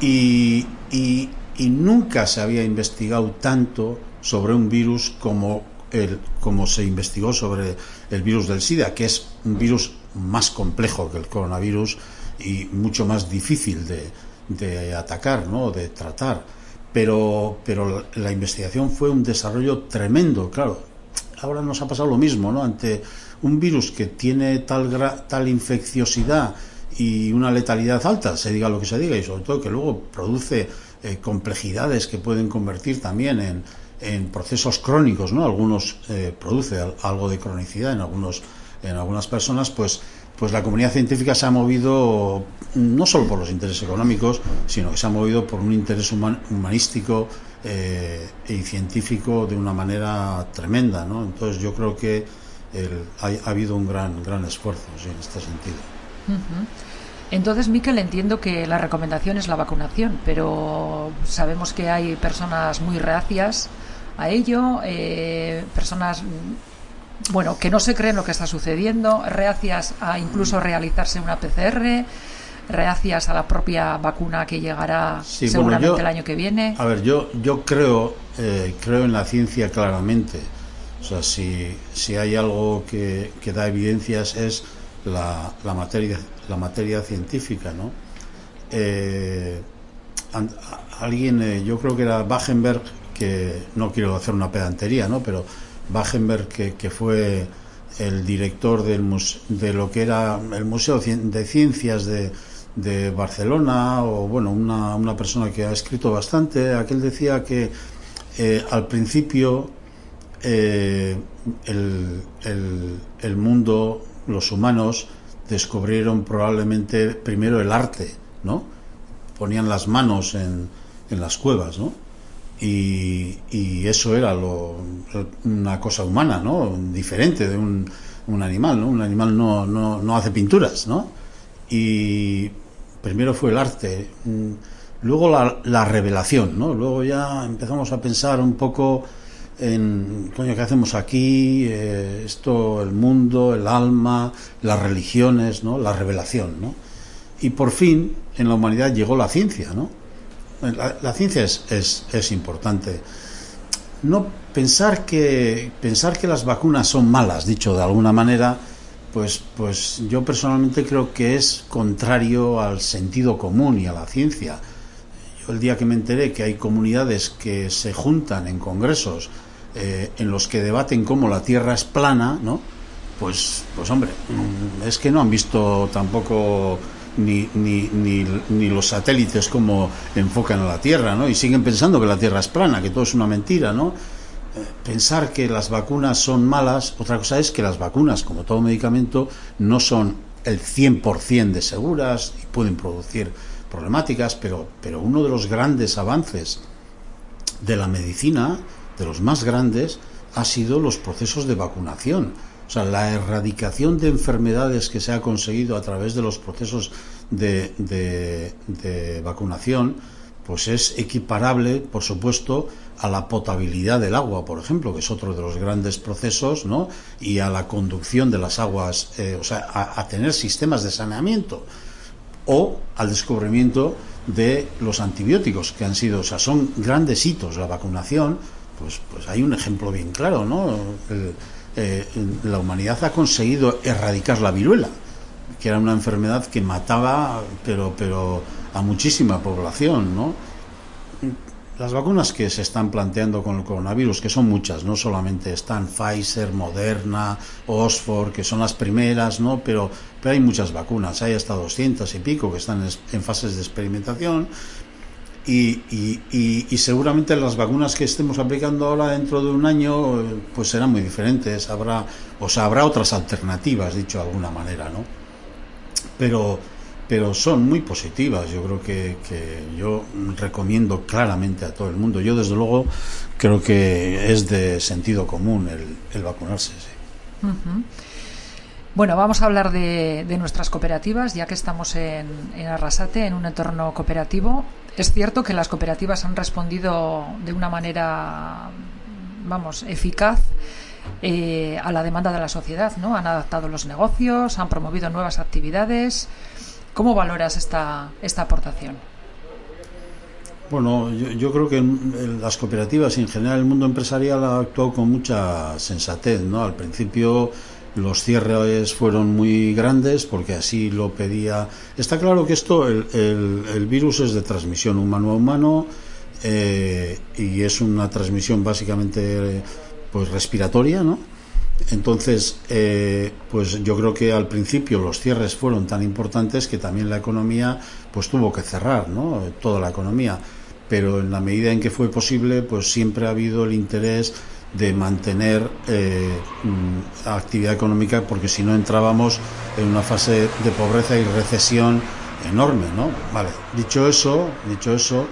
Y, 0.00 0.66
y, 0.90 1.28
y 1.58 1.68
nunca 1.68 2.26
se 2.26 2.40
había 2.40 2.62
investigado 2.64 3.32
tanto 3.32 3.98
sobre 4.20 4.54
un 4.54 4.68
virus 4.68 5.14
como, 5.20 5.64
el, 5.90 6.20
como 6.40 6.66
se 6.66 6.84
investigó 6.84 7.32
sobre 7.32 7.76
el 8.10 8.22
virus 8.22 8.48
del 8.48 8.62
SIDA, 8.62 8.94
que 8.94 9.04
es 9.04 9.26
un 9.44 9.58
virus 9.58 9.92
más 10.14 10.50
complejo 10.50 11.10
que 11.10 11.18
el 11.18 11.26
coronavirus 11.26 11.98
y 12.38 12.64
mucho 12.72 13.06
más 13.06 13.30
difícil 13.30 13.86
de, 13.86 14.10
de 14.48 14.94
atacar, 14.94 15.46
¿no? 15.46 15.70
de 15.70 15.88
tratar. 15.88 16.44
Pero, 16.92 17.58
pero 17.64 18.06
la 18.14 18.32
investigación 18.32 18.90
fue 18.90 19.10
un 19.10 19.22
desarrollo 19.22 19.80
tremendo, 19.84 20.50
claro. 20.50 20.80
Ahora 21.42 21.60
nos 21.60 21.82
ha 21.82 21.88
pasado 21.88 22.08
lo 22.08 22.16
mismo, 22.16 22.50
¿no? 22.50 22.62
Ante 22.62 23.02
un 23.42 23.60
virus 23.60 23.90
que 23.90 24.06
tiene 24.06 24.60
tal, 24.60 25.24
tal 25.28 25.48
infecciosidad 25.48 26.54
y 26.96 27.30
una 27.32 27.50
letalidad 27.50 28.06
alta, 28.06 28.38
se 28.38 28.50
diga 28.52 28.70
lo 28.70 28.80
que 28.80 28.86
se 28.86 28.98
diga, 28.98 29.16
y 29.18 29.22
sobre 29.22 29.42
todo 29.42 29.60
que 29.60 29.68
luego 29.68 30.00
produce 30.04 30.68
eh, 31.02 31.18
complejidades 31.20 32.06
que 32.06 32.16
pueden 32.16 32.48
convertir 32.48 33.02
también 33.02 33.40
en, 33.40 33.62
en 34.00 34.28
procesos 34.28 34.78
crónicos, 34.78 35.34
¿no? 35.34 35.44
Algunos 35.44 35.98
eh, 36.08 36.34
produce 36.38 36.82
algo 37.02 37.28
de 37.28 37.38
cronicidad 37.38 37.92
en 37.92 38.00
algunos 38.00 38.42
en 38.82 38.96
algunas 38.96 39.26
personas, 39.26 39.70
pues 39.70 40.00
pues 40.38 40.52
la 40.52 40.62
comunidad 40.62 40.90
científica 40.90 41.34
se 41.34 41.46
ha 41.46 41.50
movido 41.50 42.44
no 42.74 43.06
solo 43.06 43.26
por 43.26 43.38
los 43.38 43.50
intereses 43.50 43.82
económicos, 43.82 44.40
sino 44.66 44.90
que 44.90 44.96
se 44.96 45.06
ha 45.06 45.10
movido 45.10 45.46
por 45.46 45.60
un 45.60 45.72
interés 45.72 46.12
humanístico 46.12 47.28
eh, 47.64 48.28
y 48.48 48.58
científico 48.58 49.46
de 49.46 49.56
una 49.56 49.72
manera 49.72 50.46
tremenda, 50.52 51.04
¿no? 51.04 51.22
Entonces 51.22 51.60
yo 51.62 51.74
creo 51.74 51.96
que 51.96 52.26
ha, 53.20 53.50
habido 53.50 53.76
un 53.76 53.88
gran 53.88 54.22
gran 54.22 54.44
esfuerzo 54.44 54.84
en 55.04 55.18
este 55.18 55.40
sentido. 55.40 55.76
Entonces, 57.30 57.68
Miquel, 57.68 57.98
entiendo 57.98 58.40
que 58.40 58.66
la 58.66 58.78
recomendación 58.78 59.36
es 59.36 59.48
la 59.48 59.56
vacunación, 59.56 60.18
pero 60.24 61.10
sabemos 61.24 61.72
que 61.72 61.90
hay 61.90 62.14
personas 62.16 62.80
muy 62.80 62.98
reacias 62.98 63.68
a 64.16 64.30
ello, 64.30 64.80
eh, 64.84 65.64
personas 65.74 66.22
bueno, 67.30 67.58
que 67.58 67.70
no 67.70 67.80
se 67.80 67.94
creen 67.94 68.16
lo 68.16 68.24
que 68.24 68.30
está 68.30 68.46
sucediendo, 68.46 69.22
reacias 69.26 69.94
a 70.00 70.18
incluso 70.18 70.60
realizarse 70.60 71.20
una 71.20 71.36
PCR, 71.36 72.04
reacias 72.68 73.28
a 73.28 73.34
la 73.34 73.46
propia 73.46 73.96
vacuna 73.96 74.46
que 74.46 74.60
llegará 74.60 75.22
seguramente 75.24 76.00
el 76.00 76.06
año 76.06 76.24
que 76.24 76.34
viene. 76.34 76.74
A 76.78 76.84
ver, 76.84 77.02
yo, 77.02 77.30
yo 77.42 77.64
creo, 77.64 78.14
eh, 78.38 78.74
creo 78.80 79.04
en 79.04 79.12
la 79.12 79.24
ciencia 79.24 79.70
claramente. 79.70 80.40
O 81.00 81.04
sea, 81.04 81.22
si, 81.22 81.76
si 81.92 82.16
hay 82.16 82.36
algo 82.36 82.84
que, 82.88 83.32
que 83.40 83.52
da 83.52 83.68
evidencias 83.68 84.34
es 84.34 84.64
la, 85.04 85.52
la, 85.64 85.74
materia, 85.74 86.18
la 86.48 86.56
materia 86.56 87.00
científica, 87.02 87.72
¿no? 87.72 87.90
eh, 88.70 89.62
alguien, 91.00 91.42
eh, 91.42 91.62
yo 91.64 91.78
creo 91.78 91.96
que 91.96 92.02
era 92.02 92.22
Bachenberg, 92.22 92.82
que 93.14 93.62
no 93.76 93.90
quiero 93.92 94.14
hacer 94.14 94.34
una 94.34 94.50
pedantería, 94.50 95.08
¿no? 95.08 95.20
Pero 95.20 95.44
Bachenberg, 95.88 96.48
que, 96.48 96.90
fue 96.90 97.46
el 97.98 98.26
director 98.26 98.82
del 98.82 99.04
de 99.48 99.72
lo 99.72 99.90
que 99.90 100.02
era 100.02 100.40
el 100.54 100.64
Museo 100.64 100.98
de 100.98 101.44
Ciencias 101.44 102.04
de, 102.06 102.32
de 102.74 103.10
Barcelona, 103.10 104.04
o 104.04 104.28
bueno, 104.28 104.50
una, 104.50 104.94
una, 104.96 105.16
persona 105.16 105.50
que 105.50 105.64
ha 105.64 105.72
escrito 105.72 106.12
bastante, 106.12 106.74
aquel 106.74 107.00
decía 107.00 107.42
que 107.42 107.70
eh, 108.38 108.64
al 108.70 108.86
principio 108.86 109.70
eh, 110.42 111.16
el, 111.64 112.22
el, 112.44 112.98
el, 113.20 113.36
mundo, 113.36 114.04
los 114.26 114.52
humanos, 114.52 115.08
descubrieron 115.48 116.24
probablemente 116.24 117.10
primero 117.10 117.60
el 117.60 117.72
arte, 117.72 118.14
¿no? 118.44 118.64
Ponían 119.38 119.68
las 119.68 119.88
manos 119.88 120.34
en, 120.34 120.68
en 121.10 121.20
las 121.20 121.38
cuevas, 121.38 121.78
¿no? 121.78 121.92
Y, 122.60 123.86
eso 123.86 124.16
era 124.16 124.34
lo, 124.34 124.76
una 125.44 125.78
cosa 125.78 126.04
humana, 126.04 126.40
¿no? 126.42 126.76
Diferente 126.92 127.48
de 127.48 127.56
un, 127.56 127.88
un 128.26 128.42
animal, 128.42 128.80
¿no? 128.80 128.88
Un 128.88 129.00
animal 129.02 129.36
no, 129.36 129.66
no, 129.66 130.02
no, 130.02 130.16
hace 130.16 130.30
pinturas, 130.30 130.86
¿no? 130.86 131.08
Y 131.70 132.50
primero 133.02 133.34
fue 133.34 133.50
el 133.50 133.58
arte, 133.58 134.10
mm, 134.24 134.52
luego 135.02 135.30
la, 135.30 135.58
la, 135.64 135.84
revelación, 135.84 136.58
¿no? 136.58 136.74
Luego 136.74 137.04
ya 137.04 137.44
empezamos 137.44 137.92
a 137.92 138.00
pensar 138.00 138.40
un 138.40 138.54
poco 138.54 139.04
en, 139.58 140.32
coño, 140.36 140.54
¿qué 140.54 140.60
hacemos 140.60 140.94
aquí? 140.94 141.66
Eh, 141.68 142.22
esto, 142.24 142.82
el 142.82 142.92
mundo, 142.92 143.54
el 143.54 143.66
alma, 143.66 144.32
las 144.62 144.82
religiones, 144.82 145.64
¿no? 145.64 145.78
La 145.78 145.92
revelación, 145.92 146.60
¿no? 146.60 146.74
Y 147.40 147.50
por 147.50 147.70
fin, 147.70 148.14
en 148.36 148.48
la 148.48 148.54
humanidad 148.54 148.94
llegó 148.94 149.16
la 149.16 149.28
ciencia, 149.28 149.72
¿no? 149.74 149.90
La, 150.62 151.12
ciencia 151.12 151.44
es, 151.44 151.64
es, 151.68 152.32
importante. 152.32 153.00
No 154.02 154.26
pensar 154.54 155.04
que 155.04 155.70
pensar 155.82 156.18
que 156.18 156.26
las 156.26 156.46
vacunas 156.46 156.88
son 156.88 157.10
malas, 157.10 157.44
dicho 157.44 157.76
de 157.76 157.82
alguna 157.82 158.10
manera, 158.12 158.56
pues 159.12 159.42
pues 159.56 160.02
yo 160.08 160.24
personalmente 160.24 160.86
creo 160.86 161.12
que 161.12 161.36
es 161.36 161.64
contrario 161.68 162.60
al 162.60 162.80
sentido 162.80 163.36
común 163.36 163.78
y 163.78 163.86
a 163.86 163.92
la 163.92 164.06
ciencia. 164.06 164.58
Yo 165.46 165.52
el 165.52 165.60
día 165.60 165.76
que 165.76 165.84
me 165.84 165.94
enteré 165.94 166.32
que 166.32 166.42
hay 166.42 166.54
comunidades 166.54 167.28
que 167.28 167.68
se 167.68 167.92
juntan 167.92 168.48
en 168.48 168.58
congresos 168.58 169.28
eh, 169.74 170.10
en 170.16 170.30
los 170.30 170.48
que 170.48 170.62
debaten 170.62 171.04
cómo 171.04 171.28
la 171.28 171.42
Tierra 171.42 171.74
es 171.74 171.84
plana, 171.84 172.38
¿no? 172.42 172.60
Pues 173.20 173.62
pues 173.74 173.90
hombre, 173.90 174.10
es 174.86 174.96
que 174.96 175.10
no 175.10 175.20
han 175.20 175.28
visto 175.28 175.90
tampoco 175.92 176.78
ni, 177.16 177.48
ni, 177.54 177.88
ni, 178.48 178.68
los 178.68 178.88
satélites 178.88 179.48
como 179.48 179.90
enfocan 180.14 180.60
a 180.60 180.64
la 180.64 180.80
Tierra, 180.80 181.14
¿no? 181.14 181.28
Y 181.28 181.34
siguen 181.34 181.62
pensando 181.64 182.00
que 182.00 182.06
la 182.06 182.18
Tierra 182.18 182.40
es 182.40 182.48
plana, 182.48 182.82
que 182.82 182.90
todo 182.90 183.04
es 183.04 183.14
una 183.14 183.26
mentira, 183.26 183.72
¿no? 183.72 183.88
Eh, 183.88 184.64
pensar 184.84 185.32
que 185.32 185.48
las 185.48 185.70
vacunas 185.70 186.18
son 186.18 186.46
malas, 186.46 186.94
otra 186.98 187.18
cosa 187.18 187.38
es 187.38 187.50
que 187.50 187.62
las 187.62 187.78
vacunas, 187.78 188.22
como 188.22 188.44
todo 188.44 188.60
medicamento, 188.60 189.28
no 189.58 189.80
son 189.80 190.16
el 190.44 190.60
100% 190.60 191.52
de 191.52 191.62
seguras 191.62 192.32
y 192.42 192.46
pueden 192.46 192.76
producir 192.76 193.32
problemáticas, 193.70 194.36
pero, 194.36 194.68
pero 194.80 195.00
uno 195.00 195.22
de 195.22 195.28
los 195.28 195.46
grandes 195.46 195.98
avances 195.98 196.60
de 197.60 197.76
la 197.76 197.88
medicina, 197.88 198.58
de 198.98 199.04
los 199.04 199.20
más 199.20 199.44
grandes, 199.44 199.98
ha 200.34 200.44
sido 200.44 200.78
los 200.78 200.98
procesos 200.98 201.46
de 201.46 201.54
vacunación 201.54 202.32
o 202.66 202.70
sea, 202.70 202.84
la 202.84 203.12
erradicación 203.12 203.98
de 203.98 204.08
enfermedades 204.08 204.90
que 204.90 205.00
se 205.00 205.12
ha 205.12 205.20
conseguido 205.20 205.76
a 205.76 205.82
través 205.82 206.14
de 206.14 206.22
los 206.22 206.38
procesos 206.38 206.90
de, 207.30 207.72
de, 207.78 209.20
vacunación, 209.24 209.96
pues 210.44 210.68
es 210.68 210.98
equiparable, 210.98 211.80
por 211.80 212.02
supuesto, 212.02 212.68
a 212.98 213.08
la 213.08 213.28
potabilidad 213.28 214.00
del 214.00 214.14
agua, 214.14 214.44
por 214.44 214.58
ejemplo, 214.58 214.92
que 214.92 215.00
es 215.00 215.10
otro 215.10 215.34
de 215.34 215.42
los 215.42 215.56
grandes 215.56 215.98
procesos, 215.98 216.66
¿no? 216.66 216.88
Y 217.20 217.38
a 217.38 217.50
la 217.50 217.68
conducción 217.68 218.30
de 218.30 218.38
las 218.38 218.58
aguas, 218.58 219.18
eh, 219.18 219.36
o 219.40 219.44
sea, 219.44 219.66
a, 219.72 220.08
tener 220.08 220.32
sistemas 220.32 220.82
de 220.82 220.90
saneamiento 220.90 221.64
o 222.46 222.78
al 222.96 223.08
descubrimiento 223.08 223.96
de 224.26 224.68
los 224.80 225.00
antibióticos 225.00 225.72
que 225.72 225.84
han 225.84 225.94
sido, 225.94 226.20
o 226.20 226.24
sea, 226.24 226.38
son 226.38 226.70
grandes 226.76 227.26
hitos. 227.26 227.56
La 227.56 227.66
vacunación, 227.66 228.38
pues, 228.78 229.00
pues 229.12 229.28
hay 229.28 229.42
un 229.42 229.52
ejemplo 229.52 229.92
bien 229.92 230.12
claro, 230.12 230.44
¿no? 230.44 230.78
Eh, 231.76 232.06
la 232.44 232.58
humanidad 232.58 233.04
ha 233.04 233.12
conseguido 233.12 233.80
erradicar 233.84 234.40
la 234.40 234.50
viruela, 234.50 234.88
que 235.60 235.68
era 235.68 235.78
una 235.78 235.92
enfermedad 235.92 236.46
que 236.46 236.62
mataba, 236.62 237.42
pero, 237.64 237.92
pero 237.96 238.42
a 238.72 238.80
muchísima 238.80 239.42
población, 239.42 240.16
¿no? 240.16 240.34
Las 241.78 241.92
vacunas 241.92 242.32
que 242.32 242.48
se 242.48 242.62
están 242.62 242.90
planteando 242.90 243.42
con 243.42 243.58
el 243.58 243.64
coronavirus, 243.64 244.22
que 244.22 244.30
son 244.30 244.48
muchas, 244.48 244.84
no 244.84 244.96
solamente 244.96 245.52
están 245.52 245.86
Pfizer, 245.86 246.50
Moderna, 246.54 247.36
Oxford, 247.66 248.32
que 248.32 248.42
son 248.42 248.60
las 248.60 248.72
primeras, 248.72 249.40
¿no? 249.40 249.60
Pero, 249.62 249.90
pero 250.22 250.32
hay 250.32 250.40
muchas 250.40 250.72
vacunas, 250.72 251.20
hay 251.20 251.34
hasta 251.34 251.52
200 251.52 252.14
y 252.14 252.18
pico 252.20 252.50
que 252.50 252.56
están 252.56 252.88
en 253.12 253.22
fases 253.22 253.56
de 253.56 253.60
experimentación 253.60 254.48
y, 255.46 256.20
y, 256.70 256.78
seguramente 256.78 257.36
las 257.36 257.56
vacunas 257.56 257.94
que 257.94 258.04
estemos 258.04 258.38
aplicando 258.38 258.86
ahora 258.86 259.08
dentro 259.08 259.42
de 259.42 259.50
un 259.50 259.64
año 259.64 260.22
pues 260.54 260.68
serán 260.68 260.90
muy 260.90 261.02
diferentes. 261.02 261.70
Habrá 261.70 262.04
o 262.40 262.48
sea 262.48 262.64
habrá 262.64 262.84
otras 262.84 263.12
alternativas 263.12 263.94
dicho 263.94 264.18
de 264.18 264.24
alguna 264.24 264.50
manera 264.50 264.88
no 264.90 265.04
pero 266.18 266.58
pero 267.08 267.34
son 267.34 267.68
muy 267.68 267.82
positivas. 267.82 268.50
Yo 268.50 268.62
creo 268.64 268.82
que, 268.82 269.16
que 269.28 269.62
yo 269.76 270.04
recomiendo 270.36 271.06
claramente 271.06 271.64
a 271.64 271.72
todo 271.72 271.88
el 271.88 271.96
mundo. 271.96 272.20
Yo 272.20 272.34
desde 272.34 272.56
luego 272.56 272.86
creo 273.38 273.62
que 273.62 274.32
es 274.32 274.48
de 274.48 274.80
sentido 274.80 275.26
común 275.26 275.68
el, 276.12 276.22
vacunarse 276.22 276.72
sí. 276.72 277.46
Bueno, 278.96 279.14
vamos 279.14 279.42
a 279.42 279.44
hablar 279.44 279.70
de, 279.70 280.24
de, 280.26 280.38
nuestras 280.38 280.70
cooperativas, 280.70 281.34
ya 281.34 281.46
que 281.46 281.54
estamos 281.54 281.94
en 281.94 282.26
Arrasate, 282.66 283.26
en 283.26 283.34
un 283.34 283.44
entorno 283.44 283.92
cooperativo. 283.92 284.64
Es 284.96 285.12
cierto 285.12 285.42
que 285.42 285.52
las 285.52 285.68
cooperativas 285.68 286.24
han 286.24 286.36
respondido 286.36 287.26
de 287.44 287.52
una 287.52 287.68
manera, 287.68 288.70
vamos, 289.46 289.82
eficaz 289.82 290.40
eh, 291.20 291.78
a 291.82 291.92
la 291.92 292.02
demanda 292.02 292.32
de 292.32 292.40
la 292.40 292.48
sociedad, 292.48 292.96
¿no? 292.96 293.14
Han 293.14 293.26
adaptado 293.26 293.68
los 293.68 293.84
negocios, 293.84 294.58
han 294.58 294.68
promovido 294.68 295.10
nuevas 295.10 295.38
actividades. 295.38 296.28
¿Cómo 296.94 297.14
valoras 297.14 297.58
esta, 297.58 298.08
esta 298.22 298.42
aportación? 298.42 298.96
Bueno, 300.70 301.10
yo, 301.12 301.28
yo, 301.30 301.52
creo 301.52 301.68
que 301.68 301.84
las 302.40 302.56
cooperativas 302.56 303.18
y 303.18 303.20
en 303.20 303.28
general 303.28 303.58
el 303.58 303.64
mundo 303.66 303.86
empresarial 303.86 304.42
ha 304.44 304.58
actuado 304.60 304.94
con 304.94 305.10
mucha 305.10 305.78
sensatez, 305.78 306.40
¿no? 306.40 306.64
Al 306.64 306.74
principio 306.74 307.52
los 307.96 308.22
cierres 308.22 308.94
fueron 308.94 309.34
muy 309.34 309.74
grandes 309.74 310.26
porque 310.26 310.54
así 310.54 310.90
lo 310.90 311.12
pedía. 311.12 311.68
Está 311.96 312.18
claro 312.18 312.46
que 312.46 312.52
esto, 312.52 312.86
el, 312.86 313.86
virus 313.88 314.20
es 314.20 314.34
de 314.34 314.42
transmisión 314.42 314.98
humano 314.98 315.30
a 315.30 315.34
humano 315.34 315.86
eh, 316.42 317.18
y 317.38 317.62
es 317.62 317.80
una 317.80 318.08
transmisión 318.10 318.62
básicamente 318.62 319.62
pues 320.12 320.28
respiratoria, 320.28 321.02
¿no? 321.02 321.18
Entonces, 321.90 322.58
eh, 322.68 323.32
pues 323.50 323.82
yo 323.82 323.96
creo 323.96 324.14
que 324.14 324.32
al 324.32 324.48
principio 324.48 324.98
los 324.98 325.20
cierres 325.20 325.54
fueron 325.54 325.86
tan 325.86 326.02
importantes 326.02 326.68
que 326.68 326.78
también 326.78 327.10
la 327.10 327.18
economía 327.18 327.80
pues 328.12 328.28
tuvo 328.28 328.52
que 328.52 328.62
cerrar, 328.62 329.08
¿no? 329.08 329.42
Toda 329.60 329.80
la 329.80 329.90
economía. 329.90 330.38
Pero 330.88 331.20
en 331.20 331.30
la 331.30 331.40
medida 331.40 331.72
en 331.72 331.80
que 331.80 331.90
fue 331.90 332.10
posible, 332.10 332.62
pues 332.62 332.90
siempre 332.92 333.26
ha 333.26 333.30
habido 333.30 333.64
el 333.64 333.72
interés 333.72 334.34
de 334.76 334.92
mantener 334.92 335.68
eh, 335.88 336.30
mm, 336.64 337.28
actividad 337.28 337.72
económica 337.72 338.22
porque 338.22 338.48
si 338.48 338.62
no 338.62 338.74
entrábamos 338.74 339.40
en 339.76 339.88
una 339.88 340.02
fase 340.02 340.48
de 340.64 340.70
pobreza 340.76 341.18
y 341.18 341.24
recesión 341.24 342.02
enorme, 342.50 342.86
¿no? 342.94 343.10
Vale, 343.32 343.48
dicho 343.74 344.08
eso, 344.08 344.48
dicho 344.68 344.94
eso, 344.94 345.26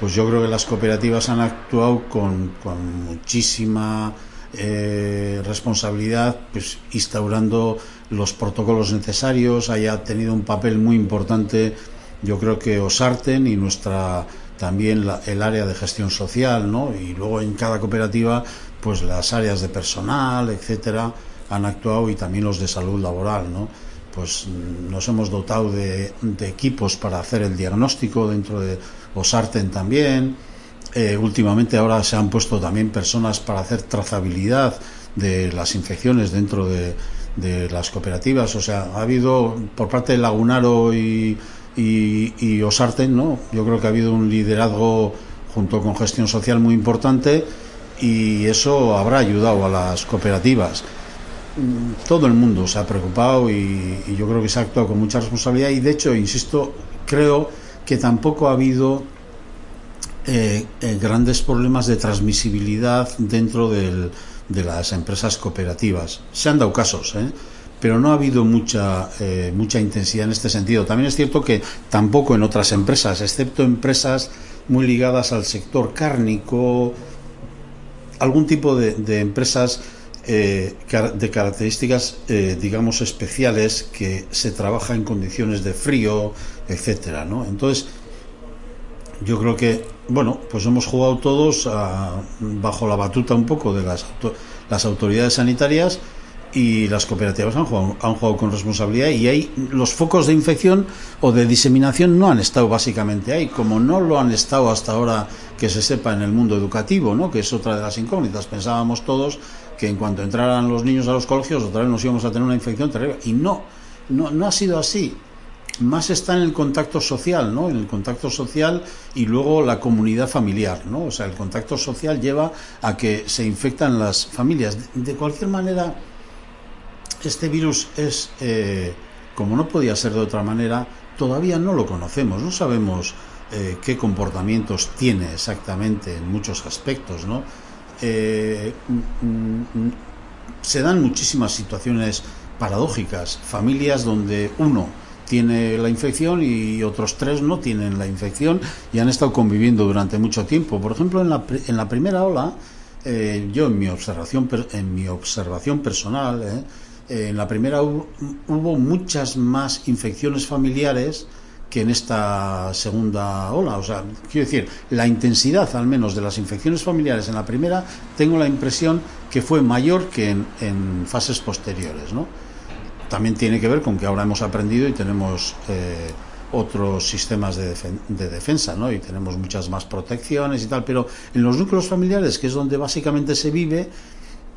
pues 0.00 0.14
yo 0.14 0.28
creo 0.28 0.42
que 0.42 0.48
las 0.48 0.64
cooperativas 0.64 1.28
han 1.28 1.40
actuado 1.40 2.08
con, 2.08 2.54
con 2.62 3.04
muchísima 3.04 4.12
eh, 4.54 5.42
responsabilidad, 5.44 6.36
pues 6.52 6.78
instaurando 6.92 7.78
los 8.10 8.32
protocolos 8.32 8.92
necesarios, 8.92 9.70
haya 9.70 10.02
tenido 10.04 10.32
un 10.32 10.42
papel 10.42 10.78
muy 10.78 10.96
importante, 10.96 11.74
yo 12.22 12.38
creo 12.38 12.58
que 12.58 12.78
Osarten 12.78 13.46
y 13.46 13.56
nuestra 13.56 14.26
también 14.56 15.06
el 15.26 15.42
área 15.42 15.66
de 15.66 15.74
gestión 15.74 16.10
social, 16.10 16.70
¿no? 16.70 16.94
Y 16.98 17.14
luego 17.14 17.40
en 17.40 17.54
cada 17.54 17.78
cooperativa 17.78 18.42
pues 18.86 19.02
las 19.02 19.32
áreas 19.32 19.60
de 19.62 19.68
personal, 19.68 20.48
etcétera, 20.48 21.12
han 21.50 21.64
actuado 21.64 22.08
y 22.08 22.14
también 22.14 22.44
los 22.44 22.60
de 22.60 22.68
salud 22.68 23.02
laboral, 23.02 23.52
¿no? 23.52 23.66
Pues 24.14 24.46
mm, 24.46 24.92
nos 24.92 25.08
hemos 25.08 25.28
dotado 25.28 25.72
de, 25.72 26.14
equipos 26.42 26.94
para 26.94 27.18
hacer 27.18 27.42
el 27.42 27.56
diagnóstico 27.56 28.28
dentro 28.28 28.60
de 28.60 28.78
Osarten 29.16 29.72
también. 29.72 30.36
Eh, 30.94 31.16
últimamente 31.16 31.76
ahora 31.76 32.00
se 32.04 32.14
han 32.14 32.30
puesto 32.30 32.60
también 32.60 32.90
personas 32.90 33.40
para 33.40 33.58
hacer 33.58 33.82
trazabilidad 33.82 34.78
de 35.16 35.50
las 35.50 35.74
infecciones 35.74 36.30
dentro 36.30 36.68
de, 36.68 36.94
las 37.68 37.90
cooperativas. 37.90 38.54
O 38.54 38.60
sea, 38.60 38.92
ha 38.94 39.02
habido 39.02 39.56
por 39.74 39.88
parte 39.88 40.12
de 40.12 40.18
Lagunaro 40.18 40.94
y, 40.94 41.36
y, 41.76 42.34
y 42.38 42.62
Osarten, 42.62 43.16
¿no? 43.16 43.40
Yo 43.50 43.64
creo 43.64 43.80
que 43.80 43.88
ha 43.88 43.90
habido 43.90 44.14
un 44.14 44.30
liderazgo 44.30 45.12
junto 45.52 45.82
con 45.82 45.96
gestión 45.96 46.28
social 46.28 46.60
muy 46.60 46.72
importante 46.72 47.44
y 48.00 48.46
eso 48.46 48.96
habrá 48.96 49.18
ayudado 49.18 49.64
a 49.64 49.68
las 49.68 50.04
cooperativas. 50.04 50.84
Todo 52.06 52.26
el 52.26 52.34
mundo 52.34 52.66
se 52.66 52.78
ha 52.78 52.86
preocupado 52.86 53.48
y, 53.48 54.04
yo 54.16 54.28
creo 54.28 54.42
que 54.42 54.48
se 54.48 54.58
ha 54.58 54.62
actuado 54.62 54.88
con 54.88 54.98
mucha 54.98 55.20
responsabilidad 55.20 55.70
y 55.70 55.80
de 55.80 55.90
hecho, 55.90 56.14
insisto, 56.14 56.74
creo 57.06 57.50
que 57.86 57.96
tampoco 57.96 58.48
ha 58.48 58.52
habido 58.52 59.02
eh, 60.26 60.66
eh, 60.80 60.98
grandes 61.00 61.40
problemas 61.40 61.86
de 61.86 61.96
transmisibilidad 61.96 63.08
dentro 63.16 63.70
del, 63.70 64.10
de 64.48 64.64
las 64.64 64.92
empresas 64.92 65.38
cooperativas. 65.38 66.20
Se 66.32 66.50
han 66.50 66.58
dado 66.58 66.72
casos, 66.72 67.14
¿eh? 67.14 67.30
pero 67.80 67.98
no 68.00 68.10
ha 68.10 68.14
habido 68.14 68.44
mucha, 68.44 69.10
mucha 69.54 69.78
intensidad 69.78 70.24
en 70.24 70.32
este 70.32 70.48
sentido. 70.48 70.86
También 70.86 71.08
es 71.08 71.14
cierto 71.14 71.42
que 71.42 71.62
tampoco 71.90 72.34
en 72.34 72.42
otras 72.42 72.72
empresas, 72.72 73.20
excepto 73.20 73.62
empresas 73.62 74.30
muy 74.68 74.86
ligadas 74.86 75.32
al 75.32 75.44
sector 75.44 75.92
cárnico, 75.94 76.94
algún 78.18 78.46
tipo 78.46 78.76
de, 78.76 79.20
empresas 79.20 79.80
eh, 80.26 80.74
de 81.14 81.30
características, 81.30 82.18
eh, 82.28 82.56
digamos, 82.60 83.00
especiales 83.00 83.88
que 83.92 84.26
se 84.30 84.50
trabaja 84.50 84.94
en 84.94 85.04
condiciones 85.04 85.64
de 85.64 85.72
frío, 85.72 86.32
etcétera, 86.68 87.24
¿no? 87.24 87.44
Entonces, 87.44 87.86
yo 89.24 89.38
creo 89.38 89.56
que, 89.56 89.84
bueno, 90.08 90.40
pues 90.50 90.66
hemos 90.66 90.86
jugado 90.86 91.18
todos 91.18 91.68
bajo 92.40 92.86
la 92.86 92.96
batuta 92.96 93.34
un 93.34 93.46
poco 93.46 93.72
de 93.72 93.82
las, 93.82 94.04
las 94.68 94.84
autoridades 94.84 95.34
sanitarias 95.34 96.00
y 96.56 96.88
las 96.88 97.04
cooperativas 97.04 97.54
han 97.56 97.66
jugado, 97.66 97.96
han 98.00 98.14
jugado 98.14 98.36
con 98.38 98.50
responsabilidad 98.50 99.08
y 99.08 99.28
ahí 99.28 99.52
los 99.70 99.92
focos 99.92 100.26
de 100.26 100.32
infección 100.32 100.86
o 101.20 101.30
de 101.30 101.46
diseminación 101.46 102.18
no 102.18 102.30
han 102.30 102.38
estado 102.38 102.68
básicamente 102.68 103.32
ahí, 103.32 103.48
como 103.48 103.78
no 103.78 104.00
lo 104.00 104.18
han 104.18 104.32
estado 104.32 104.70
hasta 104.70 104.92
ahora 104.92 105.28
que 105.58 105.68
se 105.68 105.82
sepa 105.82 106.12
en 106.12 106.22
el 106.22 106.32
mundo 106.32 106.56
educativo, 106.56 107.14
¿no? 107.14 107.30
que 107.30 107.40
es 107.40 107.52
otra 107.52 107.76
de 107.76 107.82
las 107.82 107.98
incógnitas. 107.98 108.46
Pensábamos 108.46 109.04
todos 109.04 109.38
que 109.78 109.88
en 109.88 109.96
cuanto 109.96 110.22
entraran 110.22 110.68
los 110.68 110.84
niños 110.84 111.08
a 111.08 111.12
los 111.12 111.26
colegios 111.26 111.62
otra 111.62 111.82
vez 111.82 111.90
nos 111.90 112.04
íbamos 112.04 112.24
a 112.24 112.30
tener 112.30 112.42
una 112.42 112.54
infección 112.54 112.90
terrible 112.90 113.18
y 113.24 113.32
no, 113.32 113.62
no, 114.08 114.30
no 114.30 114.46
ha 114.46 114.52
sido 114.52 114.78
así. 114.78 115.16
Más 115.80 116.08
está 116.08 116.34
en 116.34 116.42
el 116.42 116.54
contacto 116.54 117.02
social, 117.02 117.54
¿no? 117.54 117.68
En 117.68 117.76
el 117.76 117.86
contacto 117.86 118.30
social 118.30 118.82
y 119.14 119.26
luego 119.26 119.60
la 119.60 119.78
comunidad 119.78 120.26
familiar, 120.26 120.86
¿no? 120.86 121.04
O 121.04 121.10
sea, 121.10 121.26
el 121.26 121.32
contacto 121.32 121.76
social 121.76 122.18
lleva 122.18 122.50
a 122.80 122.96
que 122.96 123.24
se 123.26 123.44
infectan 123.44 123.98
las 123.98 124.26
familias. 124.26 124.78
De 124.94 125.14
cualquier 125.14 125.50
manera, 125.50 125.94
este 127.22 127.50
virus 127.50 127.88
es, 127.98 128.30
eh, 128.40 128.94
como 129.34 129.54
no 129.54 129.68
podía 129.68 129.94
ser 129.96 130.14
de 130.14 130.20
otra 130.20 130.42
manera, 130.42 130.86
todavía 131.18 131.58
no 131.58 131.74
lo 131.74 131.84
conocemos, 131.84 132.40
no 132.42 132.50
sabemos 132.50 133.14
eh, 133.52 133.78
qué 133.82 133.96
comportamientos 133.96 134.90
tiene 134.98 135.32
exactamente 135.32 136.16
en 136.16 136.30
muchos 136.30 136.64
aspectos, 136.66 137.26
¿no? 137.26 137.42
Eh, 138.02 138.72
mm, 138.88 139.78
mm, 139.78 139.92
se 140.62 140.82
dan 140.82 141.02
muchísimas 141.02 141.52
situaciones 141.52 142.22
paradójicas, 142.58 143.38
familias 143.38 144.04
donde 144.04 144.50
uno 144.58 144.88
tiene 145.26 145.76
la 145.78 145.88
infección 145.88 146.42
y 146.42 146.82
otros 146.82 147.16
tres 147.16 147.42
no 147.42 147.58
tienen 147.58 147.98
la 147.98 148.06
infección 148.06 148.60
y 148.92 148.98
han 148.98 149.08
estado 149.08 149.32
conviviendo 149.32 149.84
durante 149.84 150.18
mucho 150.18 150.46
tiempo. 150.46 150.80
Por 150.80 150.92
ejemplo, 150.92 151.20
en 151.20 151.30
la, 151.30 151.44
en 151.66 151.76
la 151.76 151.88
primera 151.88 152.22
ola, 152.22 152.54
yo 153.52 153.66
en 153.66 153.78
mi 153.78 153.88
observación, 153.88 154.48
en 154.72 154.94
mi 154.94 155.06
observación 155.06 155.80
personal, 155.80 156.64
eh, 157.08 157.28
en 157.28 157.36
la 157.36 157.46
primera 157.46 157.82
hubo, 157.82 158.78
muchas 158.78 159.36
más 159.36 159.86
infecciones 159.86 160.46
familiares 160.46 161.26
que 161.70 161.80
en 161.80 161.90
esta 161.90 162.72
segunda 162.74 163.52
ola. 163.52 163.78
O 163.78 163.82
sea, 163.82 164.04
quiero 164.30 164.46
decir, 164.46 164.68
la 164.90 165.06
intensidad 165.06 165.74
al 165.76 165.86
menos 165.86 166.14
de 166.14 166.22
las 166.22 166.38
infecciones 166.38 166.82
familiares 166.82 167.28
en 167.28 167.34
la 167.34 167.44
primera, 167.44 167.84
tengo 168.16 168.38
la 168.38 168.46
impresión 168.46 169.00
que 169.30 169.42
fue 169.42 169.62
mayor 169.62 170.08
que 170.08 170.30
en, 170.30 171.04
fases 171.06 171.40
posteriores. 171.40 172.12
¿no? 172.12 172.26
También 173.08 173.34
tiene 173.34 173.60
que 173.60 173.68
ver 173.68 173.82
con 173.82 173.98
que 173.98 174.06
ahora 174.06 174.22
hemos 174.22 174.42
aprendido 174.42 174.88
y 174.88 174.92
tenemos 174.92 175.54
eh, 175.68 176.10
otros 176.52 177.08
sistemas 177.08 177.56
de, 177.56 177.74
de, 178.08 178.28
defensa, 178.28 178.74
¿no? 178.76 178.90
Y 178.90 178.98
tenemos 178.98 179.36
muchas 179.36 179.68
más 179.68 179.84
protecciones 179.84 180.62
y 180.62 180.66
tal, 180.66 180.84
pero 180.84 181.06
en 181.34 181.42
los 181.42 181.56
núcleos 181.58 181.88
familiares, 181.88 182.38
que 182.38 182.46
es 182.46 182.52
donde 182.52 182.76
básicamente 182.76 183.34
se 183.34 183.50
vive, 183.50 183.88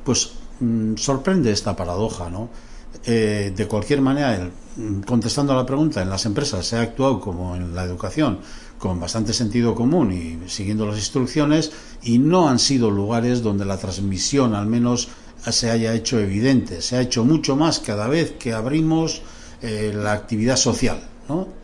pues 0.04 0.32
Mm, 0.60 0.98
sorprende 0.98 1.52
esta 1.52 1.76
paradoja, 1.76 2.30
¿no? 2.30 2.50
Eh, 3.06 3.54
de 3.56 3.68
cualquier 3.68 4.02
manera, 4.02 4.50
contestando 5.06 5.54
a 5.54 5.56
la 5.56 5.66
pregunta, 5.66 6.02
en 6.02 6.10
las 6.10 6.26
empresas 6.26 6.66
se 6.66 6.76
ha 6.76 6.82
actuado 6.82 7.20
como 7.20 7.56
en 7.56 7.74
la 7.74 7.84
educación, 7.84 8.40
con 8.78 9.00
bastante 9.00 9.34
sentido 9.34 9.76
común 9.76 10.12
y 10.12 10.50
siguiendo 10.50 10.86
las 10.86 10.98
instrucciones, 10.98 11.72
y 12.04 12.18
no 12.18 12.50
han 12.50 12.60
sido 12.60 12.92
lugares 12.92 13.42
donde 13.42 13.66
la 13.66 13.78
transmisión 13.78 14.54
al 14.54 14.68
menos 14.68 15.10
se 15.50 15.70
haya 15.70 15.94
hecho 15.94 16.20
evidente. 16.20 16.82
Se 16.82 16.98
ha 16.98 17.02
hecho 17.02 17.24
mucho 17.24 17.56
más 17.56 17.80
cada 17.80 18.08
vez 18.08 18.32
que 18.32 18.54
abrimos 18.54 19.22
eh, 19.62 19.94
la 19.96 20.14
actividad 20.14 20.58
social, 20.58 21.02
¿no? 21.28 21.59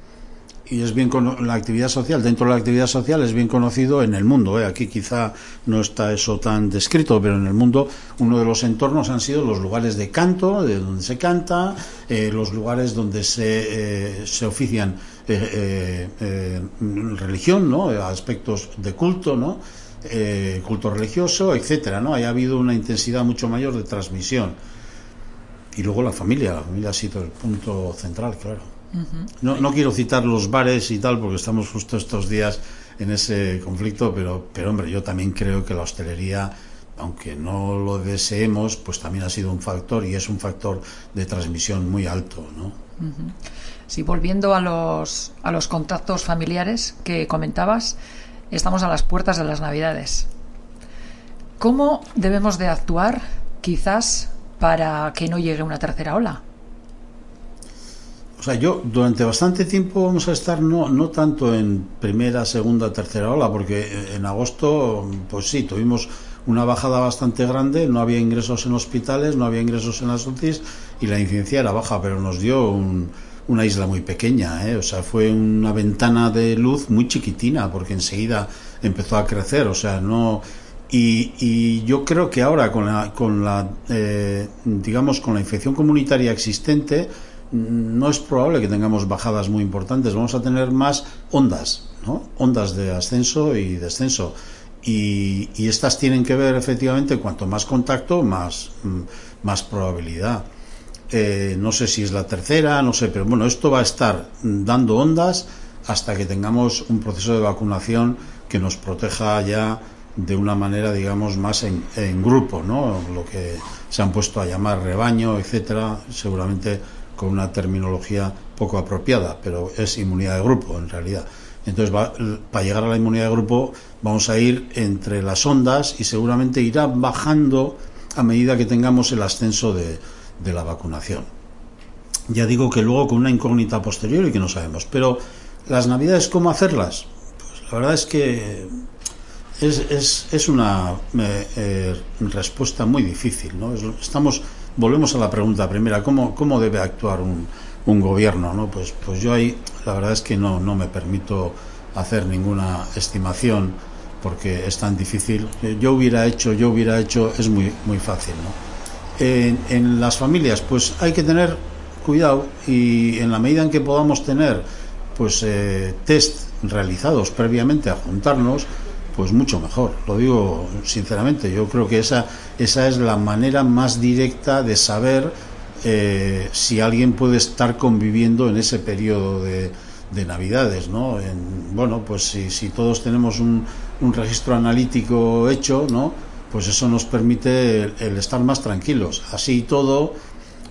Y 0.67 0.81
es 0.81 0.93
bien 0.93 1.09
la 1.41 1.53
actividad 1.53 1.89
social 1.89 2.23
dentro 2.23 2.45
de 2.45 2.51
la 2.51 2.57
actividad 2.57 2.87
social 2.87 3.21
es 3.23 3.33
bien 3.33 3.47
conocido 3.47 4.01
en 4.01 4.15
el 4.15 4.23
mundo 4.23 4.59
¿eh? 4.59 4.65
aquí 4.65 4.87
quizá 4.87 5.33
no 5.67 5.81
está 5.81 6.11
eso 6.11 6.39
tan 6.39 6.69
descrito 6.69 7.21
pero 7.21 7.35
en 7.35 7.45
el 7.45 7.53
mundo 7.53 7.87
uno 8.19 8.39
de 8.39 8.45
los 8.45 8.63
entornos 8.63 9.09
han 9.09 9.19
sido 9.19 9.45
los 9.45 9.59
lugares 9.59 9.95
de 9.95 10.09
canto 10.09 10.63
de 10.63 10.79
donde 10.79 11.03
se 11.03 11.17
canta 11.17 11.75
eh, 12.09 12.31
los 12.33 12.51
lugares 12.53 12.95
donde 12.95 13.23
se, 13.23 14.21
eh, 14.21 14.27
se 14.27 14.45
ofician 14.45 14.95
religión 17.19 17.69
no 17.69 17.89
aspectos 17.89 18.69
de 18.77 18.93
culto 18.93 19.35
no 19.35 19.59
culto 20.63 20.89
religioso 20.91 21.55
etcétera 21.55 22.01
no 22.01 22.13
haya 22.13 22.29
habido 22.29 22.59
una 22.59 22.73
intensidad 22.73 23.23
mucho 23.23 23.49
mayor 23.49 23.73
de 23.75 23.81
transmisión. 23.83 24.53
Y 25.77 25.83
luego 25.83 26.03
la 26.03 26.11
familia 26.11 26.53
la 26.53 26.61
familia 26.61 26.91
ha 26.91 26.93
sido 26.93 27.23
el 27.23 27.29
punto 27.29 27.91
central 27.97 28.37
claro 28.37 28.74
no, 29.41 29.73
quiero 29.73 29.91
citar 29.91 30.25
los 30.25 30.49
bares 30.49 30.91
y 30.91 30.99
tal, 30.99 31.19
porque 31.19 31.35
estamos 31.35 31.69
justo 31.69 31.97
estos 31.97 32.29
días 32.29 32.59
en 32.99 33.11
ese 33.11 33.61
conflicto, 33.63 34.13
pero, 34.13 34.47
pero 34.53 34.69
hombre, 34.69 34.89
yo 34.89 35.03
también 35.03 35.31
creo 35.31 35.65
que 35.65 35.73
la 35.73 35.81
hostelería, 35.81 36.51
aunque 36.97 37.35
no 37.35 37.77
lo 37.77 37.97
deseemos, 37.99 38.77
pues 38.77 38.99
también 38.99 39.25
ha 39.25 39.29
sido 39.29 39.51
un 39.51 39.61
factor 39.61 40.05
y 40.05 40.15
es 40.15 40.29
un 40.29 40.39
factor 40.39 40.81
de 41.13 41.25
transmisión 41.25 41.89
muy 41.89 42.07
alto, 42.07 42.47
¿no? 42.55 42.71
Sí, 43.87 44.01
volviendo 44.01 44.55
a 44.55 44.61
los, 44.61 45.33
a 45.43 45.51
los 45.51 45.67
contactos 45.67 46.23
familiares 46.23 46.95
que 47.03 47.27
comentabas, 47.27 47.97
estamos 48.51 48.83
a 48.83 48.87
las 48.87 49.03
puertas 49.03 49.37
de 49.37 49.43
las 49.43 49.59
Navidades. 49.59 50.27
¿Cómo 51.59 52.01
debemos 52.15 52.57
de 52.57 52.67
actuar, 52.67 53.21
quizás, 53.61 54.29
para 54.59 55.11
que 55.13 55.27
no 55.27 55.37
llegue 55.37 55.63
una 55.63 55.79
tercera 55.79 56.15
ola? 56.15 56.41
O 58.39 58.43
sea, 58.43 58.55
yo 58.55 58.81
durante 58.83 59.23
bastante 59.23 59.65
tiempo 59.65 60.05
vamos 60.05 60.27
a 60.27 60.33
estar 60.33 60.61
no, 60.61 60.89
no 60.89 61.09
tanto 61.09 61.55
en 61.55 61.87
primera, 61.99 62.45
segunda, 62.45 62.91
tercera 62.91 63.31
ola, 63.31 63.51
porque 63.51 64.13
en 64.13 64.25
agosto, 64.25 65.09
pues 65.29 65.49
sí, 65.49 65.63
tuvimos 65.63 66.09
una 66.47 66.63
bajada 66.65 66.99
bastante 66.99 67.45
grande, 67.45 67.87
no 67.87 67.99
había 67.99 68.19
ingresos 68.19 68.65
en 68.65 68.73
hospitales, 68.73 69.35
no 69.35 69.45
había 69.45 69.61
ingresos 69.61 70.01
en 70.01 70.09
las 70.09 70.27
UCIs 70.27 70.61
y 71.01 71.07
la 71.07 71.19
incidencia 71.19 71.59
era 71.59 71.71
baja, 71.71 72.01
pero 72.01 72.21
nos 72.21 72.39
dio 72.39 72.71
una 73.47 73.65
isla 73.65 73.87
muy 73.87 74.01
pequeña, 74.01 74.67
¿eh? 74.67 74.75
o 74.75 74.81
sea, 74.81 75.01
fue 75.01 75.31
una 75.31 75.71
ventana 75.71 76.29
de 76.29 76.55
luz 76.55 76.89
muy 76.89 77.07
chiquitina, 77.07 77.71
porque 77.71 77.93
enseguida 77.93 78.47
empezó 78.81 79.17
a 79.17 79.25
crecer, 79.25 79.67
o 79.67 79.75
sea, 79.75 80.01
no... 80.01 80.41
Y, 80.91 81.33
y 81.39 81.83
yo 81.83 82.05
creo 82.05 82.29
que 82.29 82.43
ahora 82.43 82.71
con 82.71 82.85
la, 82.85 83.11
con 83.11 83.43
la 83.43 83.67
eh, 83.89 84.47
digamos, 84.63 85.19
con 85.19 85.33
la 85.33 85.39
infección 85.39 85.73
comunitaria 85.73 86.31
existente, 86.31 87.09
no 87.51 88.09
es 88.09 88.19
probable 88.19 88.61
que 88.61 88.67
tengamos 88.67 89.07
bajadas 89.07 89.49
muy 89.49 89.63
importantes, 89.63 90.13
vamos 90.13 90.35
a 90.35 90.41
tener 90.41 90.71
más 90.71 91.05
ondas, 91.31 91.89
¿no? 92.05 92.23
ondas 92.37 92.75
de 92.75 92.91
ascenso 92.91 93.55
y 93.55 93.75
descenso. 93.75 94.33
Y, 94.83 95.49
estas 95.67 95.97
tienen 95.97 96.23
que 96.23 96.35
ver 96.35 96.55
efectivamente, 96.55 97.17
cuanto 97.17 97.47
más 97.47 97.65
contacto, 97.65 98.21
más, 98.21 98.71
mm, 98.83 99.01
más 99.43 99.63
probabilidad. 99.63 100.43
Eh, 101.11 101.55
no 101.59 101.71
sé 101.71 101.87
si 101.87 102.03
es 102.03 102.11
la 102.11 102.27
tercera, 102.27 102.81
no 102.81 102.93
sé, 102.93 103.07
pero 103.07 103.25
bueno, 103.25 103.45
esto 103.45 103.71
va 103.71 103.79
a 103.79 103.83
estar 103.83 104.29
dando 104.43 104.97
ondas 104.97 105.47
hasta 105.87 106.15
que 106.15 106.25
tengamos 106.25 106.85
un 106.89 106.99
proceso 106.99 107.33
de 107.33 107.39
vacunación 107.41 108.17
que 108.47 108.59
nos 108.59 108.77
proteja 108.77 109.41
ya 109.41 109.79
de 110.15 110.35
una 110.35 110.55
manera, 110.55 110.93
digamos, 110.93 111.37
más 111.37 111.63
en, 111.63 111.83
en 111.95 112.23
grupo, 112.23 112.63
¿no? 112.63 113.01
Lo 113.13 113.25
que 113.25 113.57
se 113.89 114.01
han 114.01 114.11
puesto 114.11 114.39
a 114.39 114.45
llamar 114.45 114.81
rebaño, 114.81 115.37
etcétera, 115.39 115.99
seguramente 116.09 116.79
con 117.15 117.29
una 117.29 117.51
terminología 117.51 118.33
poco 118.57 118.77
apropiada, 118.77 119.39
pero 119.41 119.71
es 119.77 119.97
inmunidad 119.97 120.37
de 120.37 120.43
grupo 120.43 120.77
en 120.77 120.89
realidad. 120.89 121.25
Entonces, 121.65 121.93
para 122.51 122.63
llegar 122.63 122.83
a 122.83 122.87
la 122.87 122.95
inmunidad 122.95 123.25
de 123.25 123.31
grupo 123.31 123.73
vamos 124.01 124.29
a 124.29 124.37
ir 124.37 124.69
entre 124.75 125.23
las 125.23 125.45
ondas 125.45 125.95
y 125.99 126.03
seguramente 126.03 126.61
irá 126.61 126.85
bajando 126.85 127.77
a 128.15 128.23
medida 128.23 128.57
que 128.57 128.65
tengamos 128.65 129.11
el 129.11 129.21
ascenso 129.21 129.73
de, 129.73 129.99
la 130.53 130.63
vacunación. 130.63 131.23
Ya 132.27 132.45
digo 132.45 132.69
que 132.69 132.81
luego 132.81 133.07
con 133.07 133.17
una 133.19 133.29
incógnita 133.29 133.81
posterior 133.81 134.25
y 134.25 134.31
que 134.31 134.39
no 134.39 134.49
sabemos, 134.49 134.85
pero 134.85 135.17
Las 135.67 135.87
navidades, 135.87 136.27
¿cómo 136.27 136.51
hacerlas? 136.51 137.07
Pues 137.39 137.71
la 137.71 137.79
verdad 137.79 137.93
es 137.95 138.05
que 138.05 138.67
es, 139.59 139.79
es, 139.89 140.27
es 140.31 140.47
una 140.47 140.93
eh, 141.17 141.47
eh, 141.55 141.95
respuesta 142.19 142.85
muy 142.85 143.01
difícil. 143.01 143.59
¿no? 143.59 143.73
Estamos, 143.73 144.43
volvemos 144.77 145.15
a 145.15 145.17
la 145.17 145.29
pregunta 145.29 145.69
primera, 145.69 146.03
¿cómo, 146.03 146.35
cómo 146.35 146.59
debe 146.59 146.79
actuar 146.79 147.21
un, 147.21 147.47
un 147.85 148.01
gobierno? 148.01 148.53
¿no? 148.53 148.67
Pues, 148.67 148.93
pues 149.05 149.21
yo 149.21 149.33
ahí 149.33 149.57
la 149.85 149.93
verdad 149.93 150.11
es 150.11 150.21
que 150.21 150.37
no, 150.37 150.59
no 150.59 150.75
me 150.75 150.87
permito 150.87 151.53
hacer 151.95 152.25
ninguna 152.25 152.85
estimación 152.95 153.73
porque 154.21 154.65
es 154.65 154.77
tan 154.77 154.97
difícil. 154.97 155.47
Yo 155.79 155.93
hubiera 155.93 156.25
hecho, 156.25 156.53
yo 156.53 156.69
hubiera 156.69 156.99
hecho, 156.99 157.31
es 157.37 157.47
muy, 157.47 157.71
muy 157.85 157.99
fácil. 157.99 158.33
¿no? 158.35 159.25
En, 159.25 159.59
en 159.69 160.01
las 160.01 160.17
familias, 160.17 160.61
pues 160.61 160.93
hay 160.99 161.13
que 161.13 161.23
tener 161.23 161.55
cuidado 162.05 162.45
y 162.67 163.19
en 163.19 163.31
la 163.31 163.39
medida 163.39 163.63
en 163.63 163.69
que 163.69 163.81
podamos 163.81 164.23
tener 164.23 164.61
pues 165.17 165.43
eh, 165.43 165.93
test 166.05 166.49
realizados 166.63 167.31
previamente 167.31 167.89
a 167.89 167.95
juntarnos, 167.95 168.65
pues 169.15 169.31
mucho 169.31 169.59
mejor. 169.59 169.93
Lo 170.07 170.17
digo 170.17 170.67
sinceramente, 170.83 171.51
yo 171.51 171.67
creo 171.67 171.87
que 171.87 171.99
esa, 171.99 172.25
esa 172.59 172.87
es 172.87 172.97
la 172.97 173.17
manera 173.17 173.63
más 173.63 174.01
directa 174.01 174.61
de 174.61 174.75
saber 174.75 175.31
eh, 175.83 176.49
si 176.51 176.79
alguien 176.79 177.13
puede 177.13 177.37
estar 177.37 177.77
conviviendo 177.77 178.49
en 178.49 178.57
ese 178.57 178.79
periodo 178.79 179.43
de, 179.43 179.71
de 180.11 180.25
Navidades, 180.25 180.89
¿no? 180.89 181.19
En, 181.19 181.75
bueno, 181.75 182.03
pues 182.05 182.23
si, 182.23 182.69
todos 182.69 183.03
tenemos 183.03 183.39
un, 183.39 183.65
registro 184.13 184.55
analítico 184.55 185.49
hecho, 185.49 185.87
¿no? 185.89 186.13
Pues 186.51 186.67
eso 186.67 186.87
nos 186.87 187.05
permite 187.05 187.83
el, 187.83 187.93
el 187.99 188.17
estar 188.17 188.39
más 188.41 188.61
tranquilos. 188.61 189.23
Así 189.31 189.61
todo, 189.61 190.13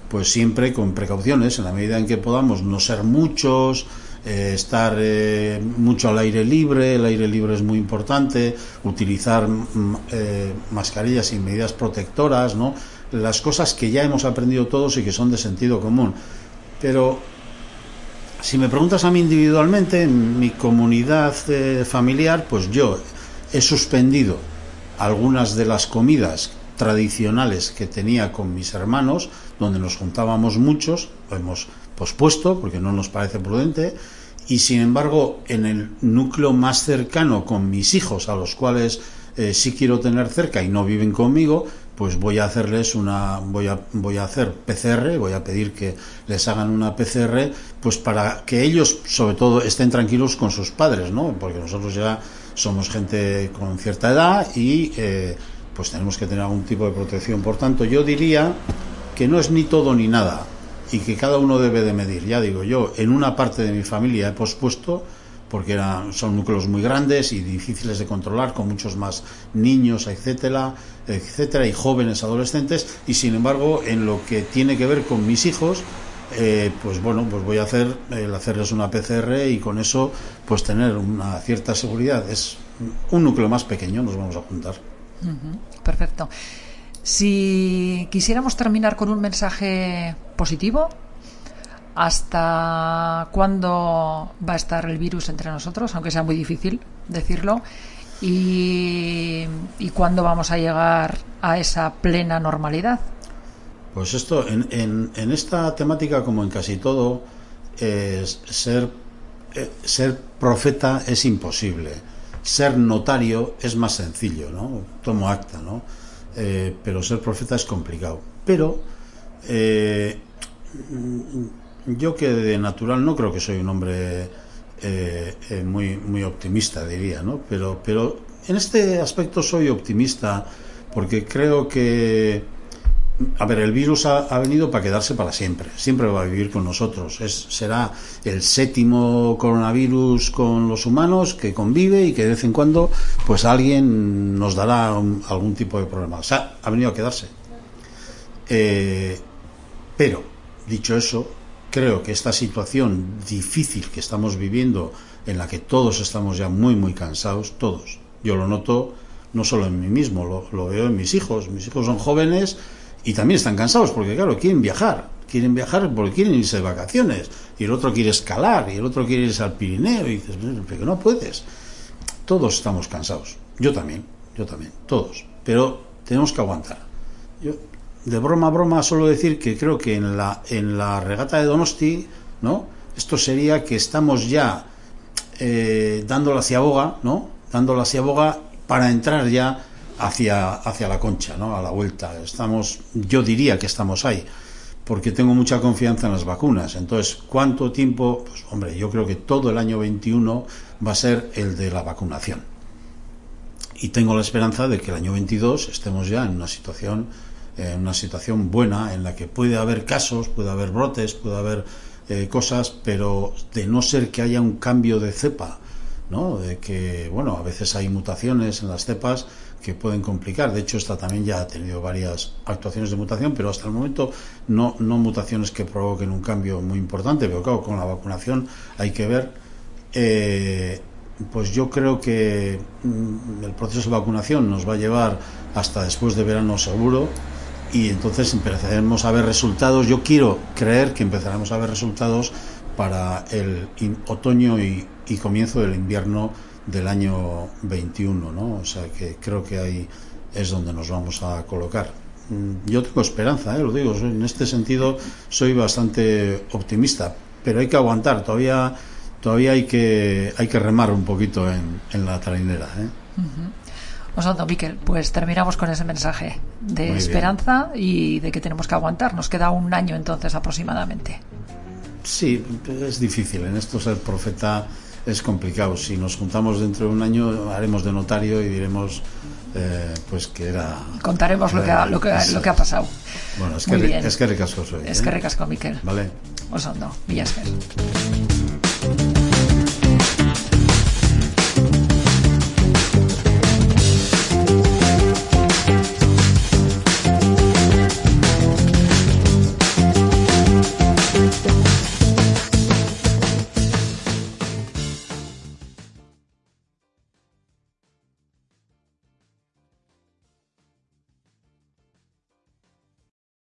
pues 0.08 0.30
siempre 0.30 0.72
con 0.72 0.92
precauciones, 0.92 1.58
en 1.58 1.64
la 1.64 1.72
medida 1.72 1.98
en 1.98 2.06
que 2.06 2.16
podamos 2.16 2.62
no 2.62 2.80
ser 2.80 3.04
muchos, 3.04 3.86
eh, 4.26 4.52
estar 4.54 4.96
eh, 4.98 5.60
mucho 5.76 6.08
al 6.08 6.18
aire 6.18 6.46
libre, 6.46 6.94
el 6.94 7.04
aire 7.04 7.28
libre 7.28 7.54
es 7.54 7.62
muy 7.62 7.76
importante, 7.76 8.56
utilizar 8.84 9.46
mm, 9.46 9.96
eh, 10.12 10.52
mascarillas 10.70 11.32
y 11.34 11.38
medidas 11.38 11.74
protectoras, 11.74 12.54
¿no? 12.54 12.74
las 13.12 13.42
cosas 13.42 13.74
que 13.74 13.90
ya 13.90 14.02
hemos 14.02 14.24
aprendido 14.24 14.66
todos 14.66 14.96
y 14.96 15.02
que 15.02 15.12
son 15.12 15.30
de 15.30 15.36
sentido 15.36 15.78
común. 15.78 16.14
Pero 16.80 17.18
si 18.40 18.56
me 18.56 18.70
preguntas 18.70 19.04
a 19.04 19.10
mí 19.10 19.20
individualmente, 19.20 20.02
en 20.02 20.40
mi 20.40 20.50
comunidad 20.50 21.34
familiar, 21.84 22.46
pues 22.48 22.70
yo 22.70 22.98
he 23.52 23.60
suspendido 23.60 24.38
algunas 24.98 25.54
de 25.54 25.66
las 25.66 25.86
comidas 25.86 26.52
tradicionales 26.76 27.70
que 27.70 27.86
tenía 27.86 28.32
con 28.32 28.54
mis 28.54 28.74
hermanos, 28.74 29.28
donde 29.60 29.78
nos 29.78 29.96
juntábamos 29.96 30.58
muchos, 30.58 31.10
lo 31.30 31.36
hemos 31.36 31.68
pospuesto 31.94 32.60
porque 32.60 32.80
no 32.80 32.92
nos 32.92 33.08
parece 33.08 33.38
prudente, 33.38 33.94
y 34.48 34.58
sin 34.58 34.80
embargo 34.80 35.40
en 35.48 35.66
el 35.66 35.90
núcleo 36.00 36.52
más 36.52 36.82
cercano 36.84 37.44
con 37.44 37.70
mis 37.70 37.94
hijos, 37.94 38.28
a 38.28 38.36
los 38.36 38.54
cuales 38.54 39.00
eh, 39.36 39.54
sí 39.54 39.72
quiero 39.72 40.00
tener 40.00 40.28
cerca 40.28 40.62
y 40.62 40.68
no 40.68 40.84
viven 40.84 41.12
conmigo, 41.12 41.66
pues 41.96 42.18
voy 42.18 42.38
a 42.38 42.44
hacerles 42.44 42.94
una 42.94 43.38
voy 43.38 43.68
a 43.68 43.80
voy 43.92 44.16
a 44.16 44.24
hacer 44.24 44.52
PCR, 44.52 45.18
voy 45.18 45.32
a 45.32 45.44
pedir 45.44 45.72
que 45.72 45.94
les 46.26 46.46
hagan 46.48 46.70
una 46.70 46.96
PCR, 46.96 47.52
pues 47.80 47.98
para 47.98 48.44
que 48.44 48.62
ellos 48.62 48.98
sobre 49.06 49.34
todo 49.34 49.62
estén 49.62 49.90
tranquilos 49.90 50.36
con 50.36 50.50
sus 50.50 50.70
padres, 50.70 51.12
¿no? 51.12 51.34
Porque 51.38 51.58
nosotros 51.58 51.94
ya 51.94 52.20
somos 52.54 52.90
gente 52.90 53.50
con 53.58 53.78
cierta 53.78 54.12
edad 54.12 54.46
y 54.56 54.92
eh, 54.96 55.36
pues 55.74 55.90
tenemos 55.90 56.18
que 56.18 56.26
tener 56.26 56.42
algún 56.42 56.64
tipo 56.64 56.84
de 56.86 56.92
protección. 56.92 57.42
Por 57.42 57.56
tanto, 57.56 57.84
yo 57.84 58.02
diría 58.02 58.52
que 59.14 59.28
no 59.28 59.38
es 59.38 59.50
ni 59.50 59.64
todo 59.64 59.94
ni 59.94 60.08
nada 60.08 60.46
y 60.94 61.00
que 61.00 61.16
cada 61.16 61.38
uno 61.38 61.58
debe 61.58 61.82
de 61.82 61.92
medir. 61.92 62.24
Ya 62.24 62.40
digo, 62.40 62.62
yo 62.62 62.92
en 62.96 63.10
una 63.10 63.34
parte 63.34 63.62
de 63.62 63.72
mi 63.72 63.82
familia 63.82 64.28
he 64.28 64.32
pospuesto 64.32 65.04
porque 65.48 65.80
son 66.12 66.36
núcleos 66.36 66.68
muy 66.68 66.82
grandes 66.82 67.32
y 67.32 67.40
difíciles 67.40 67.98
de 67.98 68.06
controlar, 68.06 68.54
con 68.54 68.68
muchos 68.68 68.96
más 68.96 69.22
niños, 69.54 70.06
etcétera, 70.06 70.74
etcétera, 71.06 71.66
y 71.66 71.72
jóvenes 71.72 72.24
adolescentes, 72.24 72.98
y 73.06 73.14
sin 73.14 73.36
embargo, 73.36 73.82
en 73.86 74.04
lo 74.04 74.20
que 74.26 74.42
tiene 74.42 74.76
que 74.76 74.86
ver 74.86 75.02
con 75.02 75.24
mis 75.26 75.46
hijos, 75.46 75.84
eh, 76.36 76.72
pues 76.82 77.00
bueno, 77.00 77.24
pues 77.30 77.44
voy 77.44 77.58
a 77.58 77.64
hacer 77.64 77.96
el 78.10 78.34
hacerles 78.34 78.72
una 78.72 78.90
PCR 78.90 79.46
y 79.48 79.58
con 79.58 79.78
eso, 79.78 80.10
pues 80.44 80.64
tener 80.64 80.96
una 80.96 81.38
cierta 81.38 81.74
seguridad. 81.76 82.28
Es 82.28 82.56
un 83.12 83.22
núcleo 83.22 83.48
más 83.48 83.62
pequeño, 83.62 84.02
nos 84.02 84.16
vamos 84.16 84.34
a 84.34 84.40
juntar. 84.40 84.74
Perfecto. 85.84 86.28
Si 87.04 88.08
quisiéramos 88.10 88.56
terminar 88.56 88.96
con 88.96 89.10
un 89.10 89.20
mensaje 89.20 90.16
positivo, 90.36 90.88
¿hasta 91.94 93.28
cuándo 93.30 94.32
va 94.40 94.54
a 94.54 94.56
estar 94.56 94.88
el 94.88 94.96
virus 94.96 95.28
entre 95.28 95.50
nosotros? 95.50 95.94
Aunque 95.94 96.10
sea 96.10 96.22
muy 96.22 96.34
difícil 96.34 96.80
decirlo. 97.06 97.60
Y, 98.22 99.46
cuándo 99.92 100.22
vamos 100.22 100.50
a 100.50 100.56
llegar 100.56 101.18
a 101.42 101.58
esa 101.58 101.92
plena 101.92 102.40
normalidad. 102.40 102.98
Pues 103.92 104.14
esto, 104.14 104.48
en, 104.48 104.66
en, 104.70 105.12
en 105.14 105.30
esta 105.30 105.74
temática, 105.76 106.24
como 106.24 106.42
en 106.42 106.48
casi 106.48 106.78
todo, 106.78 107.22
ser, 107.76 108.88
eh, 109.54 109.70
ser 109.84 110.18
profeta 110.40 111.02
es 111.06 111.26
imposible. 111.26 111.92
Ser 112.42 112.78
notario 112.78 113.56
es 113.60 113.76
más 113.76 113.92
sencillo, 113.92 114.50
¿no? 114.50 114.80
Tomo 115.02 115.28
acta, 115.28 115.58
¿no? 115.58 115.82
Eh, 116.36 116.74
pero 116.82 117.02
ser 117.02 117.20
profeta 117.20 117.54
es 117.54 117.64
complicado. 117.64 118.20
Pero 118.44 118.80
eh, 119.48 120.18
yo 121.86 122.14
que 122.14 122.28
de 122.28 122.58
natural 122.58 123.04
no 123.04 123.14
creo 123.14 123.32
que 123.32 123.40
soy 123.40 123.58
un 123.58 123.68
hombre 123.68 124.28
eh, 124.82 125.34
muy, 125.64 125.96
muy 125.96 126.22
optimista, 126.24 126.86
diría, 126.86 127.22
¿no? 127.22 127.40
Pero, 127.48 127.80
pero 127.84 128.18
en 128.48 128.56
este 128.56 129.00
aspecto 129.00 129.42
soy 129.42 129.68
optimista 129.68 130.46
porque 130.92 131.24
creo 131.24 131.68
que, 131.68 132.42
a 133.38 133.46
ver, 133.46 133.60
el 133.60 133.70
virus 133.70 134.06
ha, 134.06 134.38
venido 134.40 134.72
para 134.72 134.82
quedarse 134.82 135.14
para 135.14 135.30
siempre, 135.30 135.70
siempre 135.76 136.08
va 136.08 136.22
a 136.22 136.24
vivir 136.24 136.50
con 136.50 136.64
nosotros. 136.64 137.20
Es, 137.20 137.46
será 137.48 137.92
el 138.24 138.42
séptimo 138.42 139.36
coronavirus 139.38 140.32
con 140.32 140.68
los 140.68 140.84
humanos 140.84 141.34
que 141.34 141.54
convive 141.54 142.04
y 142.04 142.12
que 142.12 142.24
de 142.24 142.30
vez 142.30 142.42
en 142.42 142.52
cuando, 142.52 142.90
pues 143.24 143.44
alguien 143.44 144.36
nos 144.36 144.56
dará 144.56 144.88
algún 144.88 145.54
tipo 145.54 145.78
de 145.78 145.86
problema. 145.86 146.18
O 146.18 146.22
sea, 146.24 146.58
ha 146.60 146.70
venido 146.70 146.90
a 146.90 146.94
quedarse. 146.94 147.28
Eh, 148.48 149.16
pero, 149.96 150.24
dicho 150.68 150.96
eso, 150.96 151.30
creo 151.70 152.02
que 152.02 152.10
esta 152.10 152.32
situación 152.32 153.20
difícil 153.28 153.90
que 153.90 154.00
estamos 154.00 154.36
viviendo, 154.36 154.92
en 155.24 155.38
la 155.38 155.46
que 155.46 155.60
todos 155.60 156.00
estamos 156.00 156.36
ya 156.36 156.48
muy, 156.48 156.74
muy 156.74 156.94
cansados, 156.94 157.52
todos, 157.58 158.00
yo 158.24 158.34
lo 158.34 158.48
noto 158.48 158.94
no 159.34 159.44
solo 159.44 159.66
en 159.66 159.80
mí 159.80 159.88
mismo, 159.88 160.24
lo, 160.24 160.46
lo, 160.52 160.66
veo 160.66 160.86
en 160.86 160.96
mis 160.96 161.14
hijos. 161.14 161.48
Mis 161.48 161.66
hijos 161.66 161.86
son 161.86 161.98
jóvenes 161.98 162.56
y 163.04 163.12
también 163.12 163.36
están 163.36 163.56
cansados 163.56 163.90
porque, 163.90 164.14
claro, 164.14 164.38
quieren 164.38 164.62
viajar. 164.62 165.08
Quieren 165.30 165.54
viajar 165.54 165.92
porque 165.94 166.12
quieren 166.12 166.34
irse 166.34 166.56
de 166.56 166.62
vacaciones. 166.62 167.30
Y 167.58 167.64
el 167.64 167.72
otro 167.72 167.92
quiere 167.92 168.10
escalar 168.10 168.70
y 168.70 168.76
el 168.76 168.84
otro 168.84 169.06
quiere 169.06 169.24
irse 169.24 169.42
al 169.42 169.54
Pirineo. 169.54 170.06
Y 170.06 170.16
dices, 170.16 170.36
pero 170.68 170.86
no 170.86 170.98
puedes. 170.98 171.44
Todos 172.24 172.54
estamos 172.54 172.88
cansados. 172.88 173.36
Yo 173.58 173.72
también, 173.72 174.04
yo 174.36 174.46
también, 174.46 174.72
todos. 174.86 175.26
Pero 175.44 175.82
tenemos 176.04 176.32
que 176.32 176.40
aguantar. 176.40 176.78
Yo, 177.42 177.52
de 178.04 178.18
broma 178.18 178.48
a 178.48 178.50
broma, 178.50 178.82
solo 178.82 179.06
decir 179.06 179.38
que 179.38 179.56
creo 179.56 179.78
que 179.78 179.94
en 179.96 180.16
la, 180.16 180.42
en 180.48 180.76
la 180.76 181.00
regata 181.00 181.38
de 181.38 181.44
Donosti, 181.44 182.06
¿no? 182.42 182.66
Esto 182.96 183.16
sería 183.18 183.64
que 183.64 183.76
estamos 183.76 184.28
ya 184.28 184.66
eh, 185.40 186.04
dando 186.06 186.34
la 186.34 186.42
ciaboga, 186.42 186.96
¿no? 187.02 187.28
Dando 187.50 187.74
la 187.74 187.84
ciaboga 187.84 188.38
para 188.66 188.90
entrar 188.90 189.28
ya 189.28 189.64
hacia, 189.98 190.54
hacia 190.54 190.88
la 190.88 190.98
concha, 190.98 191.36
¿no? 191.36 191.56
a 191.56 191.62
la 191.62 191.70
vuelta. 191.70 192.20
Estamos, 192.22 192.80
yo 192.94 193.22
diría 193.22 193.58
que 193.58 193.66
estamos 193.66 194.04
ahí, 194.04 194.24
porque 194.84 195.12
tengo 195.12 195.34
mucha 195.34 195.60
confianza 195.60 196.06
en 196.06 196.12
las 196.12 196.24
vacunas. 196.24 196.76
Entonces, 196.76 197.16
¿cuánto 197.26 197.72
tiempo? 197.72 198.24
Pues 198.26 198.44
hombre, 198.50 198.76
yo 198.76 198.90
creo 198.90 199.06
que 199.06 199.16
todo 199.16 199.50
el 199.50 199.58
año 199.58 199.78
21 199.78 200.46
va 200.86 200.92
a 200.92 200.94
ser 200.94 201.30
el 201.34 201.56
de 201.56 201.70
la 201.70 201.82
vacunación. 201.82 202.42
Y 203.76 203.88
tengo 203.88 204.14
la 204.14 204.20
esperanza 204.20 204.68
de 204.68 204.80
que 204.80 204.90
el 204.90 204.96
año 204.96 205.12
22 205.12 205.68
estemos 205.68 206.08
ya 206.08 206.24
en 206.24 206.36
una 206.36 206.46
situación, 206.46 207.08
en 207.56 207.80
una 207.80 207.94
situación 207.94 208.50
buena, 208.50 208.94
en 208.94 209.02
la 209.02 209.16
que 209.16 209.26
puede 209.26 209.56
haber 209.56 209.84
casos, 209.84 210.28
puede 210.28 210.50
haber 210.50 210.70
brotes, 210.70 211.14
puede 211.14 211.36
haber 211.36 211.64
eh, 212.08 212.28
cosas, 212.28 212.70
pero 212.70 213.34
de 213.52 213.66
no 213.66 213.82
ser 213.82 214.10
que 214.10 214.22
haya 214.22 214.40
un 214.40 214.56
cambio 214.56 215.00
de 215.00 215.12
cepa, 215.12 215.58
¿no? 216.10 216.38
De 216.38 216.58
que, 216.58 217.08
bueno, 217.12 217.36
a 217.36 217.42
veces 217.42 217.74
hay 217.74 217.88
mutaciones 217.88 218.62
en 218.62 218.68
las 218.68 218.84
cepas 218.84 219.26
que 219.64 219.74
pueden 219.74 220.02
complicar. 220.02 220.52
De 220.52 220.60
hecho, 220.60 220.76
esta 220.76 220.98
también 220.98 221.24
ya 221.24 221.40
ha 221.40 221.46
tenido 221.46 221.80
varias 221.80 222.34
actuaciones 222.44 222.90
de 222.90 222.96
mutación, 222.96 223.32
pero 223.32 223.48
hasta 223.48 223.66
el 223.66 223.72
momento 223.72 224.10
no, 224.48 224.76
no 224.78 224.98
mutaciones 224.98 225.50
que 225.50 225.64
provoquen 225.64 226.10
un 226.10 226.20
cambio 226.20 226.60
muy 226.60 226.78
importante. 226.78 227.28
Pero 227.28 227.42
claro, 227.42 227.62
con 227.62 227.78
la 227.78 227.84
vacunación 227.84 228.46
hay 228.76 228.90
que 228.90 229.06
ver. 229.06 229.32
Eh, 229.94 230.80
pues 231.32 231.52
yo 231.52 231.70
creo 231.70 232.00
que 232.00 232.58
el 233.42 233.50
proceso 233.56 233.88
de 233.88 233.96
vacunación 233.96 234.50
nos 234.50 234.68
va 234.68 234.74
a 234.74 234.76
llevar 234.76 235.18
hasta 235.54 235.84
después 235.84 236.16
de 236.16 236.24
verano 236.24 236.58
seguro 236.58 237.08
y 237.72 237.88
entonces 237.88 238.34
empezaremos 238.34 239.04
a 239.04 239.12
ver 239.12 239.24
resultados. 239.24 239.86
Yo 239.86 240.02
quiero 240.02 240.38
creer 240.54 240.92
que 240.92 241.04
empezaremos 241.04 241.52
a 241.52 241.58
ver 241.58 241.70
resultados 241.70 242.32
para 242.76 243.24
el 243.30 243.68
otoño 244.08 244.58
y, 244.58 244.86
comienzo 245.22 245.60
del 245.60 245.74
invierno 245.74 246.32
del 246.66 246.88
año 246.88 247.48
21, 247.62 248.32
¿no? 248.32 248.54
O 248.56 248.64
sea 248.64 248.84
que 248.88 249.16
creo 249.20 249.44
que 249.44 249.58
ahí 249.58 249.88
es 250.34 250.50
donde 250.50 250.72
nos 250.72 250.90
vamos 250.90 251.22
a 251.22 251.42
colocar. 251.44 251.90
Mm, 252.30 252.70
yo 252.70 252.82
tengo 252.82 253.00
esperanza, 253.00 253.56
¿eh? 253.56 253.60
lo 253.60 253.72
digo, 253.72 253.94
en 253.94 254.22
este 254.22 254.46
sentido 254.46 254.96
soy 255.28 255.52
bastante 255.52 256.44
optimista, 256.52 257.14
pero 257.44 257.60
hay 257.60 257.68
que 257.68 257.76
aguantar, 257.76 258.24
todavía, 258.24 258.74
todavía 259.20 259.52
hay, 259.52 259.64
que, 259.64 260.32
hay 260.36 260.48
que 260.48 260.58
remar 260.58 260.90
un 260.90 261.04
poquito 261.04 261.50
en, 261.50 261.80
en 261.92 262.04
la 262.06 262.18
trainera. 262.20 262.68
¿eh? 262.78 262.88
Osando, 264.16 264.46
Miquel, 264.46 264.76
pues 264.76 265.10
terminamos 265.12 265.56
con 265.56 265.68
ese 265.70 265.84
mensaje 265.84 266.40
de 266.60 266.96
esperanza 266.96 267.70
y 267.74 268.20
de 268.20 268.30
que 268.30 268.40
tenemos 268.40 268.68
que 268.68 268.74
aguantar. 268.74 269.12
Nos 269.14 269.28
queda 269.28 269.50
un 269.50 269.74
año 269.74 269.96
entonces 269.96 270.34
aproximadamente. 270.34 271.20
Sí, 272.04 272.44
es 272.80 273.00
difícil. 273.00 273.44
En 273.44 273.56
esto 273.56 273.80
ser 273.80 273.96
profeta 273.96 274.66
es 275.06 275.22
complicado. 275.22 275.76
Si 275.76 275.96
nos 275.96 276.16
juntamos 276.16 276.60
dentro 276.60 276.86
de 276.86 276.92
un 276.92 277.02
año, 277.02 277.50
haremos 277.52 277.84
de 277.84 277.92
notario 277.92 278.40
y 278.42 278.48
diremos 278.48 279.02
eh, 279.54 279.94
pues 280.10 280.26
que 280.26 280.48
era. 280.48 280.78
Contaremos 281.02 281.52
lo, 281.52 281.62
que 281.62 281.70
ha, 281.70 281.86
lo, 281.86 282.00
que, 282.00 282.12
lo 282.32 282.42
que 282.42 282.48
ha 282.48 282.56
pasado. 282.56 282.86
Bueno, 283.38 283.56
es 283.56 283.66
que, 283.66 283.98
es 283.98 284.16
que 284.16 284.26
recasco 284.26 284.64
soy. 284.64 284.82
Es 284.86 285.00
que 285.00 285.08
¿eh? 285.08 285.12
recasco, 285.12 285.46
Miquel. 285.46 285.78
Vale. 285.82 286.10
Osando, 286.50 286.94
Villasker. 287.06 287.44